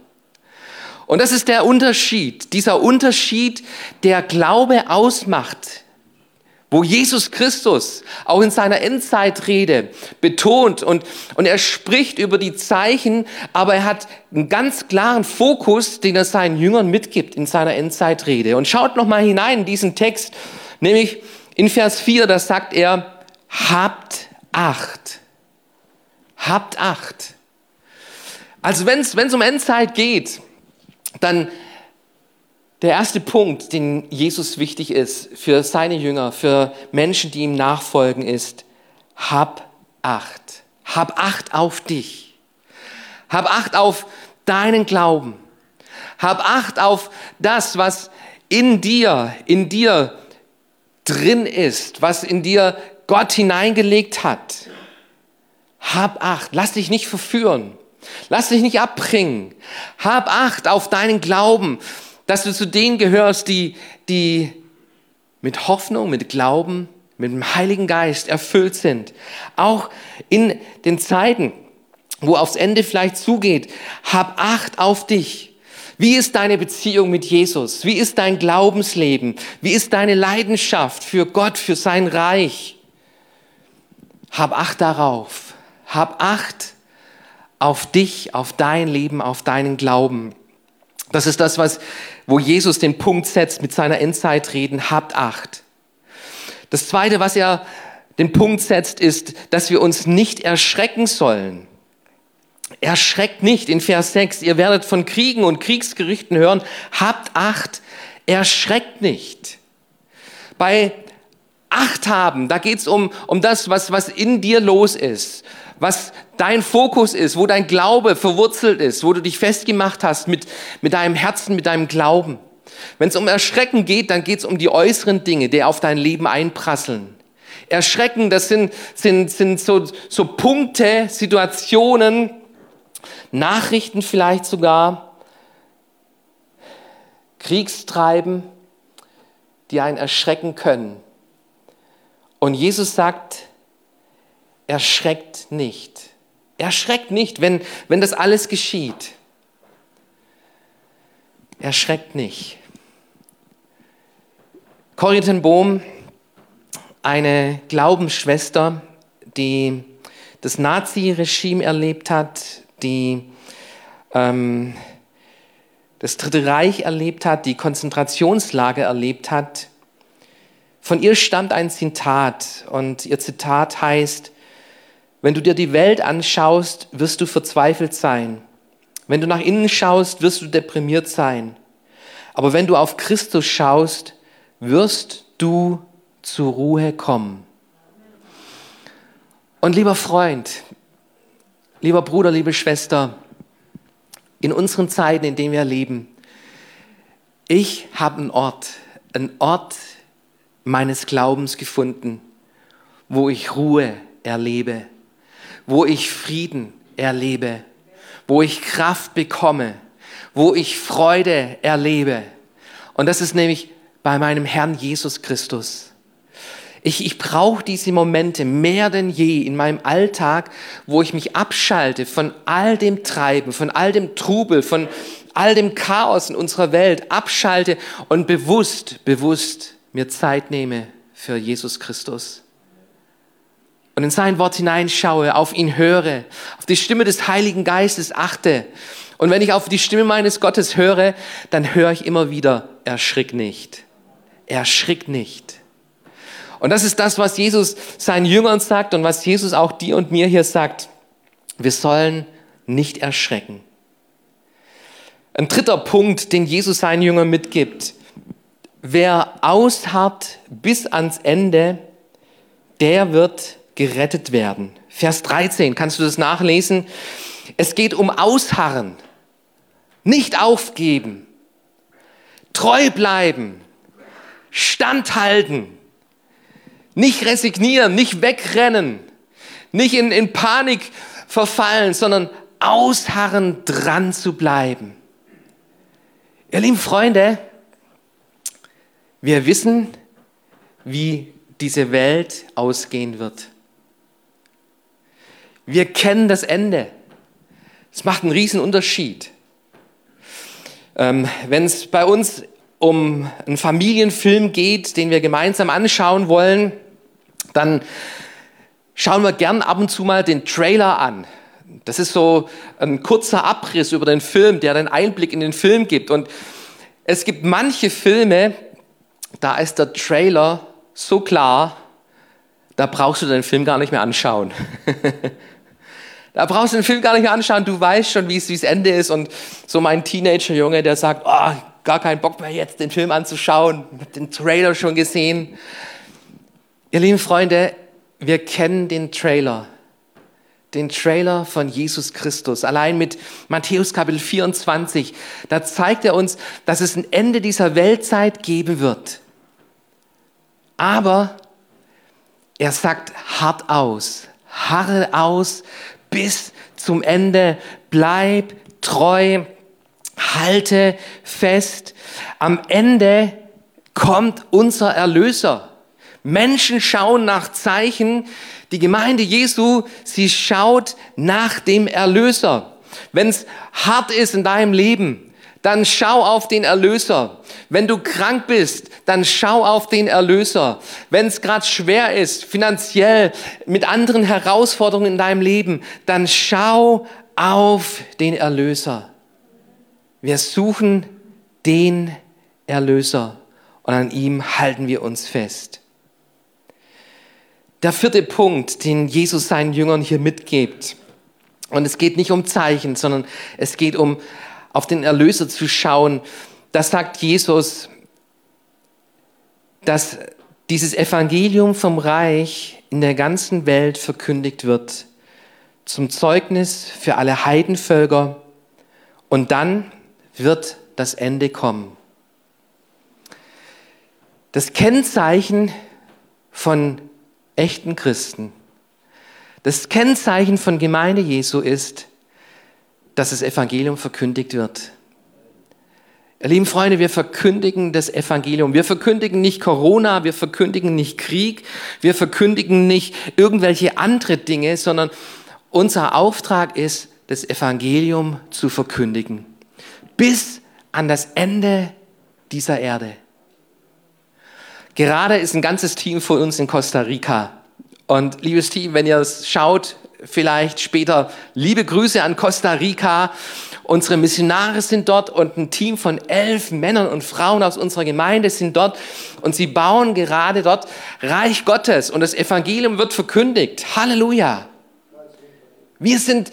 Und 1.07 1.21
das 1.21 1.31
ist 1.31 1.47
der 1.47 1.65
Unterschied, 1.65 2.55
dieser 2.55 2.83
Unterschied, 2.83 3.63
der 4.03 4.21
Glaube 4.23 4.91
ausmacht 4.91 5.85
wo 6.71 6.85
Jesus 6.85 7.33
Christus 7.33 8.05
auch 8.25 8.41
in 8.43 8.51
seiner 8.51 8.81
Endzeitrede 8.81 9.89
betont 10.21 10.83
und, 10.83 11.05
und 11.35 11.47
er 11.47 11.59
spricht 11.59 12.19
über 12.19 12.39
die 12.39 12.55
Zeichen, 12.55 13.27
aber 13.53 13.75
er 13.75 13.85
hat 13.85 14.07
einen 14.33 14.49
ganz 14.49 14.87
klaren 14.87 15.25
Fokus, 15.25 15.99
den 16.01 16.15
er 16.15 16.25
seinen 16.25 16.59
Jüngern 16.59 16.87
mitgibt 16.89 17.35
in 17.35 17.47
seiner 17.47 17.75
Endzeitrede. 17.75 18.57
Und 18.57 18.69
schaut 18.69 18.97
noch 18.97 19.07
mal 19.07 19.23
hinein 19.23 19.61
in 19.61 19.65
diesen 19.65 19.97
Text, 19.97 20.33
nämlich 20.79 21.23
in 21.57 21.69
Vers 21.69 22.01
4, 22.01 22.27
da 22.27 22.39
sagt 22.39 22.73
er, 22.73 23.21
habt 23.49 24.29
Acht. 24.53 25.21
Habt 26.37 26.81
Acht. 26.81 27.35
Also 28.63 28.87
wenn 28.87 29.01
es 29.01 29.35
um 29.35 29.43
Endzeit 29.43 29.95
geht, 29.95 30.41
dann 31.21 31.49
der 32.83 32.91
erste 32.91 33.21
Punkt, 33.21 33.73
den 33.73 34.07
Jesus 34.11 34.59
wichtig 34.59 34.91
ist 34.91 35.37
für 35.37 35.63
seine 35.63 35.97
Jünger, 35.97 36.33
für 36.33 36.73
Menschen, 36.93 37.31
die 37.31 37.41
ihm 37.41 37.55
nachfolgen, 37.55 38.27
ist, 38.27 38.65
hab 39.17 39.69
Acht. 40.03 40.63
Hab 40.87 41.23
Acht 41.23 41.53
auf 41.53 41.83
dich. 41.83 42.35
Hab 43.29 43.47
Acht 43.51 43.77
auf 43.77 44.07
deinen 44.47 44.87
Glauben. 44.87 45.35
Hab 46.19 46.41
Acht 46.41 46.79
auf 46.79 47.11
das, 47.39 47.77
was 47.77 48.11
in 48.49 48.81
dir, 48.81 49.35
in 49.45 49.69
dir 49.69 50.19
drin 51.05 51.45
ist, 51.45 52.01
was 52.01 52.25
in 52.25 52.43
dir 52.43 52.79
Gott 53.07 53.33
hineingelegt 53.33 54.25
hat. 54.25 54.69
Hab 55.81 56.25
Acht. 56.25 56.55
Lass 56.55 56.73
dich 56.73 56.89
nicht 56.89 57.09
verführen. 57.09 57.77
Lass 58.31 58.49
dich 58.49 58.63
nicht 58.63 58.81
abbringen. 58.81 59.55
Hab 59.99 60.29
Acht 60.29 60.67
auf 60.67 60.89
deinen 60.89 61.21
Glauben 61.21 61.79
dass 62.31 62.45
du 62.45 62.55
zu 62.55 62.65
denen 62.65 62.97
gehörst, 62.97 63.49
die, 63.49 63.75
die 64.09 64.53
mit 65.41 65.67
Hoffnung, 65.67 66.11
mit 66.11 66.29
Glauben, 66.29 66.89
mit 67.19 67.33
dem 67.33 67.57
Heiligen 67.57 67.89
Geist 67.89 68.29
erfüllt 68.29 68.77
sind. 68.77 69.13
Auch 69.57 69.91
in 70.29 70.57
den 70.85 71.01
Zeiten, 71.01 71.53
wo 72.21 72.37
aufs 72.37 72.55
Ende 72.55 72.85
vielleicht 72.85 73.17
zugeht, 73.17 73.69
hab 74.05 74.41
Acht 74.41 74.79
auf 74.79 75.09
dich. 75.09 75.57
Wie 75.99 76.15
ist 76.15 76.37
deine 76.37 76.57
Beziehung 76.57 77.11
mit 77.11 77.25
Jesus? 77.25 77.85
Wie 77.85 77.99
ist 77.99 78.17
dein 78.17 78.39
Glaubensleben? 78.39 79.35
Wie 79.61 79.73
ist 79.73 79.93
deine 79.93 80.15
Leidenschaft 80.15 81.03
für 81.03 81.27
Gott, 81.27 81.59
für 81.59 81.75
sein 81.75 82.07
Reich? 82.07 82.79
Hab 84.31 84.57
Acht 84.57 84.81
darauf. 84.81 85.55
Hab 85.85 86.23
Acht 86.23 86.75
auf 87.59 87.91
dich, 87.91 88.37
auf 88.37 88.53
dein 88.53 88.87
Leben, 88.87 89.21
auf 89.21 89.43
deinen 89.43 89.77
Glauben. 89.77 90.33
Das 91.13 91.27
ist 91.27 91.41
das, 91.41 91.59
was, 91.59 91.81
wo 92.31 92.39
Jesus 92.39 92.79
den 92.79 92.97
Punkt 92.97 93.27
setzt 93.27 93.61
mit 93.61 93.73
seiner 93.73 94.01
Endzeitreden. 94.01 94.91
Habt 94.91 95.17
Acht. 95.17 95.63
Das 96.71 96.89
zweite, 96.89 97.21
was 97.21 97.37
er 97.37 97.67
den 98.19 98.33
Punkt 98.33 98.61
setzt, 98.61 99.01
ist, 99.01 99.35
dass 99.51 99.71
wir 99.71 99.83
uns 99.83 100.07
nicht 100.07 100.41
erschrecken 100.41 101.07
sollen. 101.07 101.67
Erschreckt 102.81 103.43
nicht 103.43 103.69
in 103.69 103.81
Vers 103.81 104.13
6. 104.13 104.43
Ihr 104.43 104.57
werdet 104.57 104.85
von 104.85 105.05
Kriegen 105.05 105.43
und 105.43 105.59
Kriegsgerichten 105.59 106.37
hören. 106.37 106.63
Habt 106.93 107.33
Acht. 107.35 107.83
Erschreckt 108.27 109.03
nicht. 109.03 109.59
Bei 110.57 110.93
Acht 111.69 112.07
haben, 112.09 112.49
da 112.49 112.59
geht's 112.59 112.89
um, 112.89 113.13
um 113.27 113.41
das, 113.41 113.69
was, 113.69 113.93
was 113.93 114.09
in 114.09 114.41
dir 114.41 114.61
los 114.61 114.97
ist, 114.97 115.45
was 115.81 116.13
dein 116.37 116.63
Fokus 116.63 117.15
ist, 117.15 117.37
wo 117.37 117.47
dein 117.47 117.67
Glaube 117.67 118.15
verwurzelt 118.15 118.81
ist, 118.81 119.03
wo 119.03 119.13
du 119.13 119.21
dich 119.21 119.39
festgemacht 119.39 120.05
hast 120.05 120.29
mit, 120.29 120.47
mit 120.83 120.93
deinem 120.93 121.15
Herzen, 121.15 121.57
mit 121.57 121.67
deinem 121.67 121.89
Glauben. 121.89 122.39
Wenn 122.99 123.09
es 123.09 123.17
um 123.17 123.27
Erschrecken 123.27 123.87
geht, 123.87 124.11
dann 124.11 124.23
geht 124.23 124.41
es 124.41 124.45
um 124.45 124.59
die 124.59 124.69
äußeren 124.69 125.25
Dinge, 125.25 125.49
die 125.49 125.65
auf 125.65 125.81
dein 125.81 125.99
Leben 125.99 126.27
einprasseln. 126.27 127.17
Erschrecken, 127.69 128.31
das 128.31 128.49
sind, 128.49 128.73
sind, 128.95 129.31
sind 129.31 129.59
so, 129.59 129.87
so 130.09 130.25
Punkte, 130.27 131.09
Situationen, 131.09 132.31
Nachrichten 133.33 134.03
vielleicht 134.03 134.45
sogar, 134.45 135.17
Kriegstreiben, 137.39 138.43
die 139.71 139.81
einen 139.81 139.97
erschrecken 139.97 140.55
können. 140.55 140.97
Und 142.39 142.55
Jesus 142.55 142.95
sagt, 142.95 143.50
erschreckt 144.71 145.49
nicht. 145.51 146.11
Erschreckt 146.57 147.11
nicht, 147.11 147.41
wenn, 147.41 147.61
wenn 147.89 148.01
das 148.01 148.13
alles 148.13 148.49
geschieht. 148.49 149.13
Erschreckt 151.59 152.15
nicht. 152.15 152.59
Corrie 154.97 155.21
Bohm, 155.41 155.83
eine 157.03 157.61
Glaubensschwester, 157.69 158.83
die 159.37 159.83
das 160.41 160.59
Nazi-Regime 160.59 161.65
erlebt 161.65 162.11
hat, 162.11 162.41
die 162.83 163.25
ähm, 164.13 164.75
das 165.99 166.17
Dritte 166.17 166.47
Reich 166.47 166.81
erlebt 166.81 167.27
hat, 167.27 167.45
die 167.45 167.57
Konzentrationslager 167.57 168.85
erlebt 168.85 169.31
hat. 169.31 169.69
Von 170.81 171.03
ihr 171.03 171.15
stammt 171.15 171.53
ein 171.53 171.71
Zitat 171.71 172.65
und 172.71 173.05
ihr 173.07 173.19
Zitat 173.19 173.83
heißt, 173.83 174.33
wenn 175.23 175.35
du 175.35 175.43
dir 175.43 175.55
die 175.55 175.73
Welt 175.73 176.01
anschaust, 176.01 176.89
wirst 176.93 177.21
du 177.21 177.27
verzweifelt 177.27 177.95
sein. 177.95 178.41
Wenn 179.07 179.21
du 179.21 179.27
nach 179.27 179.41
innen 179.41 179.69
schaust, 179.69 180.23
wirst 180.23 180.41
du 180.41 180.47
deprimiert 180.47 181.09
sein. 181.09 181.57
Aber 182.33 182.53
wenn 182.53 182.67
du 182.67 182.77
auf 182.77 182.97
Christus 182.97 183.45
schaust, 183.45 184.15
wirst 184.61 185.25
du 185.39 185.83
zur 186.23 186.53
Ruhe 186.53 186.93
kommen. 186.93 187.45
Und 189.61 189.75
lieber 189.75 189.95
Freund, 189.95 190.63
lieber 191.81 192.03
Bruder, 192.03 192.31
liebe 192.31 192.53
Schwester, 192.53 193.15
in 194.41 194.53
unseren 194.53 194.89
Zeiten, 194.89 195.27
in 195.27 195.37
denen 195.37 195.53
wir 195.53 195.65
leben, 195.65 196.09
ich 197.47 197.89
habe 197.93 198.21
einen 198.21 198.31
Ort, 198.31 198.69
einen 199.13 199.33
Ort 199.39 199.77
meines 200.65 201.05
Glaubens 201.05 201.57
gefunden, 201.57 202.23
wo 203.09 203.29
ich 203.29 203.57
Ruhe 203.57 203.95
erlebe, 204.23 204.87
wo 205.67 205.85
ich 205.85 206.11
Frieden 206.11 206.73
erlebe, 206.97 207.65
wo 208.27 208.43
ich 208.43 208.61
Kraft 208.63 209.15
bekomme, 209.15 209.75
wo 210.35 210.55
ich 210.55 210.79
Freude 210.79 211.59
erlebe. 211.63 212.23
Und 212.95 213.07
das 213.07 213.21
ist 213.21 213.35
nämlich 213.35 213.71
bei 214.03 214.19
meinem 214.19 214.45
Herrn 214.45 214.75
Jesus 214.75 215.23
Christus. 215.23 215.91
Ich, 216.83 217.05
ich 217.05 217.19
brauche 217.19 217.63
diese 217.63 217.93
Momente 217.93 218.45
mehr 218.45 218.89
denn 218.89 219.11
je 219.11 219.43
in 219.43 219.55
meinem 219.55 219.81
Alltag, 219.83 220.51
wo 220.87 221.03
ich 221.03 221.13
mich 221.13 221.37
abschalte 221.37 222.07
von 222.07 222.33
all 222.47 222.79
dem 222.79 223.05
Treiben, 223.05 223.53
von 223.53 223.71
all 223.71 223.93
dem 223.93 224.17
Trubel, 224.17 224.63
von 224.63 224.89
all 225.35 225.55
dem 225.55 225.75
Chaos 225.75 226.31
in 226.31 226.37
unserer 226.37 226.73
Welt, 226.73 227.13
abschalte 227.13 227.77
und 228.09 228.27
bewusst, 228.27 229.05
bewusst 229.05 229.75
mir 229.93 230.09
Zeit 230.09 230.51
nehme 230.51 230.87
für 231.13 231.37
Jesus 231.37 231.81
Christus. 231.81 232.43
Und 234.01 234.05
in 234.05 234.11
sein 234.11 234.39
Wort 234.39 234.55
hineinschaue, 234.55 235.35
auf 235.35 235.53
ihn 235.53 235.77
höre, 235.77 236.25
auf 236.57 236.65
die 236.65 236.79
Stimme 236.79 237.05
des 237.05 237.29
Heiligen 237.29 237.65
Geistes 237.65 238.15
achte. 238.15 238.65
Und 239.19 239.29
wenn 239.29 239.43
ich 239.43 239.53
auf 239.53 239.69
die 239.69 239.79
Stimme 239.79 240.05
meines 240.05 240.41
Gottes 240.41 240.79
höre, 240.79 241.13
dann 241.51 241.75
höre 241.75 241.93
ich 241.93 242.07
immer 242.07 242.31
wieder, 242.31 242.71
erschrick 242.87 243.35
nicht. 243.35 243.83
Erschrick 244.47 245.07
nicht. 245.07 245.57
Und 246.61 246.71
das 246.71 246.83
ist 246.83 246.99
das, 246.99 247.19
was 247.19 247.37
Jesus 247.37 247.77
seinen 247.99 248.25
Jüngern 248.25 248.59
sagt 248.59 248.95
und 248.95 249.05
was 249.05 249.23
Jesus 249.27 249.53
auch 249.53 249.73
dir 249.73 249.99
und 249.99 250.11
mir 250.11 250.27
hier 250.27 250.45
sagt. 250.45 250.89
Wir 251.59 251.71
sollen 251.71 252.27
nicht 252.65 253.03
erschrecken. 253.03 253.61
Ein 255.35 255.49
dritter 255.49 255.77
Punkt, 255.77 256.33
den 256.33 256.47
Jesus 256.47 256.79
seinen 256.79 257.03
Jüngern 257.03 257.29
mitgibt. 257.29 257.93
Wer 258.81 259.35
ausharrt 259.43 260.39
bis 260.49 260.87
ans 260.87 261.19
Ende, 261.19 261.77
der 262.81 263.13
wird 263.13 263.60
gerettet 263.81 264.31
werden. 264.31 264.73
Vers 264.91 265.23
13, 265.23 265.75
kannst 265.75 265.99
du 265.99 266.03
das 266.03 266.19
nachlesen? 266.19 266.87
Es 267.57 267.75
geht 267.75 267.95
um 267.95 268.11
Ausharren, 268.11 268.95
nicht 270.05 270.39
aufgeben, 270.39 271.27
treu 272.53 272.91
bleiben, 272.91 273.63
standhalten. 274.51 275.79
Nicht 276.95 277.25
resignieren, 277.25 277.95
nicht 277.95 278.21
wegrennen, 278.21 279.01
nicht 279.73 279.95
in, 279.95 280.13
in 280.13 280.35
Panik 280.35 280.81
verfallen, 281.27 281.95
sondern 281.95 282.29
ausharren, 282.59 283.65
dran 283.65 284.13
zu 284.13 284.35
bleiben. 284.35 284.95
Ihr 286.51 286.61
lieben 286.61 286.77
Freunde, 286.77 287.39
wir 289.23 289.47
wissen, 289.47 289.89
wie 290.85 291.33
diese 291.63 291.93
Welt 291.93 292.45
ausgehen 292.57 293.19
wird. 293.19 293.50
Wir 295.71 295.85
kennen 295.85 296.27
das 296.27 296.43
Ende. 296.43 296.89
Es 297.93 298.05
macht 298.05 298.25
einen 298.25 298.33
riesen 298.33 298.59
Unterschied. 298.59 299.31
Ähm, 300.97 301.29
Wenn 301.49 301.65
es 301.65 301.87
bei 301.87 302.05
uns 302.05 302.43
um 302.81 303.31
einen 303.47 303.57
Familienfilm 303.57 304.51
geht, 304.53 304.97
den 304.97 305.11
wir 305.11 305.21
gemeinsam 305.21 305.71
anschauen 305.71 306.27
wollen, 306.27 306.73
dann 307.53 307.83
schauen 308.97 309.23
wir 309.23 309.31
gern 309.31 309.63
ab 309.63 309.79
und 309.79 309.93
zu 309.93 310.03
mal 310.03 310.25
den 310.25 310.45
Trailer 310.45 310.99
an. 310.99 311.25
Das 311.85 312.01
ist 312.01 312.13
so 312.13 312.49
ein 312.81 313.05
kurzer 313.05 313.45
Abriss 313.45 313.93
über 313.93 314.07
den 314.07 314.21
Film, 314.21 314.59
der 314.59 314.75
den 314.75 314.89
Einblick 314.89 315.33
in 315.33 315.39
den 315.39 315.53
Film 315.53 315.87
gibt. 315.87 316.11
Und 316.11 316.27
es 317.05 317.25
gibt 317.25 317.45
manche 317.45 317.91
Filme, 317.91 318.55
da 319.39 319.57
ist 319.57 319.79
der 319.79 319.93
Trailer 319.93 320.67
so 320.95 321.21
klar, 321.21 321.77
da 322.75 322.87
brauchst 322.87 323.23
du 323.23 323.27
den 323.27 323.45
Film 323.45 323.65
gar 323.65 323.79
nicht 323.79 323.93
mehr 323.93 324.03
anschauen. 324.03 324.51
da 326.33 326.47
brauchst 326.47 326.73
du 326.73 326.79
den 326.79 326.85
Film 326.85 327.03
gar 327.03 327.19
nicht 327.19 327.29
anschauen, 327.29 327.65
du 327.65 327.79
weißt 327.79 328.11
schon, 328.11 328.29
wie 328.29 328.37
es 328.37 328.63
Ende 328.63 328.91
ist. 328.91 329.11
Und 329.11 329.29
so 329.67 329.81
mein 329.81 330.05
Teenager-Junge, 330.05 330.83
der 330.83 330.97
sagt, 330.97 331.23
oh, 331.25 331.53
gar 331.85 332.01
keinen 332.01 332.21
Bock 332.21 332.41
mehr 332.41 332.51
jetzt 332.51 332.81
den 332.81 332.91
Film 332.91 333.11
anzuschauen, 333.11 333.85
den 334.15 334.31
Trailer 334.31 334.75
schon 334.75 334.95
gesehen. 334.95 335.59
Ihr 336.91 337.01
lieben 337.01 337.19
Freunde, 337.19 337.75
wir 338.19 338.45
kennen 338.45 338.89
den 338.89 339.11
Trailer. 339.11 339.67
Den 340.75 340.89
Trailer 340.89 341.45
von 341.45 341.69
Jesus 341.69 342.13
Christus. 342.13 342.65
Allein 342.65 342.97
mit 342.97 343.19
Matthäus 343.49 343.93
Kapitel 343.93 344.21
24, 344.21 345.15
da 345.49 345.65
zeigt 345.65 346.05
er 346.05 346.15
uns, 346.15 346.37
dass 346.65 346.81
es 346.81 346.95
ein 346.97 347.13
Ende 347.13 347.41
dieser 347.41 347.75
Weltzeit 347.75 348.45
geben 348.45 348.79
wird. 348.79 349.21
Aber 350.77 351.37
er 352.59 352.71
sagt 352.71 353.13
hart 353.41 353.69
aus, 353.69 354.29
harre 354.49 355.09
aus 355.13 355.65
bis 356.11 356.53
zum 356.77 357.03
Ende, 357.03 357.57
bleib 357.91 358.55
treu, 358.81 359.45
halte 360.17 360.99
fest. 361.23 361.95
Am 362.39 362.61
Ende 362.69 363.33
kommt 363.95 364.45
unser 364.51 364.91
Erlöser 364.91 365.71
Menschen 366.23 366.81
schauen 366.81 367.25
nach 367.25 367.53
Zeichen. 367.53 368.27
Die 368.73 368.79
Gemeinde 368.79 369.23
Jesu, 369.23 369.83
sie 370.05 370.29
schaut 370.29 370.97
nach 371.17 371.61
dem 371.61 371.87
Erlöser. 371.87 372.77
Wenn 373.13 373.29
es 373.29 373.47
hart 373.73 374.11
ist 374.11 374.35
in 374.35 374.45
deinem 374.45 374.73
Leben, 374.73 375.30
dann 375.63 375.85
schau 375.85 376.25
auf 376.25 376.49
den 376.49 376.65
Erlöser. 376.65 377.39
Wenn 377.69 377.87
du 377.87 377.99
krank 377.99 378.47
bist, 378.47 378.89
dann 379.05 379.25
schau 379.25 379.65
auf 379.65 379.89
den 379.89 380.09
Erlöser. 380.09 380.81
Wenn 381.11 381.27
es 381.27 381.43
gerade 381.43 381.67
schwer 381.67 382.15
ist, 382.17 382.45
finanziell, 382.45 383.33
mit 383.67 383.87
anderen 383.87 384.23
Herausforderungen 384.25 385.13
in 385.13 385.19
deinem 385.19 385.43
Leben, 385.43 385.83
dann 386.07 386.27
schau 386.27 387.07
auf 387.37 388.01
den 388.19 388.35
Erlöser. 388.35 389.11
Wir 390.23 390.39
suchen 390.39 391.07
den 391.67 392.17
Erlöser 392.67 393.39
und 393.83 393.95
an 393.95 394.11
ihm 394.11 394.59
halten 394.59 394.87
wir 394.89 395.03
uns 395.03 395.29
fest. 395.29 395.81
Der 397.83 397.93
vierte 397.93 398.23
Punkt, 398.23 398.85
den 398.85 399.09
Jesus 399.09 399.49
seinen 399.49 399.73
Jüngern 399.73 400.03
hier 400.03 400.19
mitgibt, 400.19 400.97
und 401.71 401.87
es 401.87 401.99
geht 401.99 402.17
nicht 402.17 402.33
um 402.33 402.45
Zeichen, 402.45 402.97
sondern 402.97 403.25
es 403.57 403.77
geht 403.77 403.95
um 403.95 404.19
auf 404.73 404.87
den 404.87 405.03
Erlöser 405.03 405.49
zu 405.49 405.69
schauen. 405.69 406.21
Das 406.73 406.91
sagt 406.91 407.19
Jesus, 407.19 407.89
dass 409.85 410.19
dieses 410.69 410.95
Evangelium 410.95 411.75
vom 411.75 411.99
Reich 411.99 412.83
in 412.91 413.01
der 413.01 413.15
ganzen 413.15 413.67
Welt 413.67 413.99
verkündigt 413.99 414.65
wird, 414.65 415.07
zum 415.85 416.11
Zeugnis 416.11 416.85
für 416.85 417.17
alle 417.17 417.45
Heidenvölker 417.45 418.41
und 419.29 419.51
dann 419.51 419.91
wird 420.37 420.77
das 420.97 421.15
Ende 421.15 421.49
kommen. 421.49 421.97
Das 424.53 424.73
Kennzeichen 424.73 425.73
von 426.51 427.01
echten 427.57 427.97
Christen, 427.97 428.53
das 429.63 429.89
Kennzeichen 429.89 430.59
von 430.59 430.79
Gemeinde 430.79 431.23
Jesu 431.23 431.61
ist, 431.61 432.07
dass 433.21 433.31
das 433.31 433.43
Evangelium 433.43 433.99
verkündigt 433.99 434.55
wird. 434.55 434.93
Lieben 436.43 436.65
Freunde, 436.65 436.99
wir 436.99 437.11
verkündigen 437.11 437.93
das 437.93 438.09
Evangelium. 438.09 438.73
Wir 438.73 438.83
verkündigen 438.83 439.43
nicht 439.43 439.61
Corona, 439.61 440.25
wir 440.25 440.33
verkündigen 440.33 440.95
nicht 440.95 441.19
Krieg, 441.19 441.65
wir 442.01 442.15
verkündigen 442.15 442.87
nicht 442.87 443.15
irgendwelche 443.37 443.99
andere 443.99 444.39
Dinge, 444.39 444.79
sondern 444.79 445.11
unser 445.69 446.15
Auftrag 446.15 446.79
ist, 446.79 447.09
das 447.27 447.45
Evangelium 447.45 448.41
zu 448.49 448.71
verkündigen. 448.71 449.45
Bis 450.17 450.63
an 450.91 451.07
das 451.07 451.27
Ende 451.35 451.93
dieser 452.53 452.81
Erde. 452.81 453.13
Gerade 454.95 455.37
ist 455.37 455.53
ein 455.53 455.61
ganzes 455.61 455.95
Team 455.95 456.23
von 456.23 456.41
uns 456.41 456.59
in 456.59 456.67
Costa 456.67 457.03
Rica. 457.03 457.53
Und 458.07 458.41
liebes 458.41 458.71
Team, 458.71 458.95
wenn 458.95 459.05
ihr 459.05 459.19
es 459.19 459.47
schaut, 459.47 459.97
vielleicht 460.25 460.81
später 460.81 461.31
liebe 461.55 461.85
Grüße 461.85 462.23
an 462.23 462.37
Costa 462.37 462.73
Rica. 462.73 463.33
Unsere 463.83 464.17
Missionare 464.17 464.83
sind 464.83 465.09
dort 465.09 465.31
und 465.31 465.57
ein 465.57 465.71
Team 465.71 465.99
von 465.99 466.19
elf 466.29 466.71
Männern 466.71 467.09
und 467.09 467.25
Frauen 467.25 467.63
aus 467.63 467.77
unserer 467.77 468.05
Gemeinde 468.05 468.51
sind 468.51 468.77
dort 468.77 468.99
und 469.41 469.55
sie 469.55 469.67
bauen 469.67 470.15
gerade 470.15 470.63
dort 470.63 470.87
Reich 471.23 471.65
Gottes 471.65 472.11
und 472.11 472.21
das 472.21 472.35
Evangelium 472.35 472.99
wird 472.99 473.13
verkündigt. 473.13 473.97
Halleluja. 473.97 474.67
Wir 475.99 476.19
sind, 476.19 476.51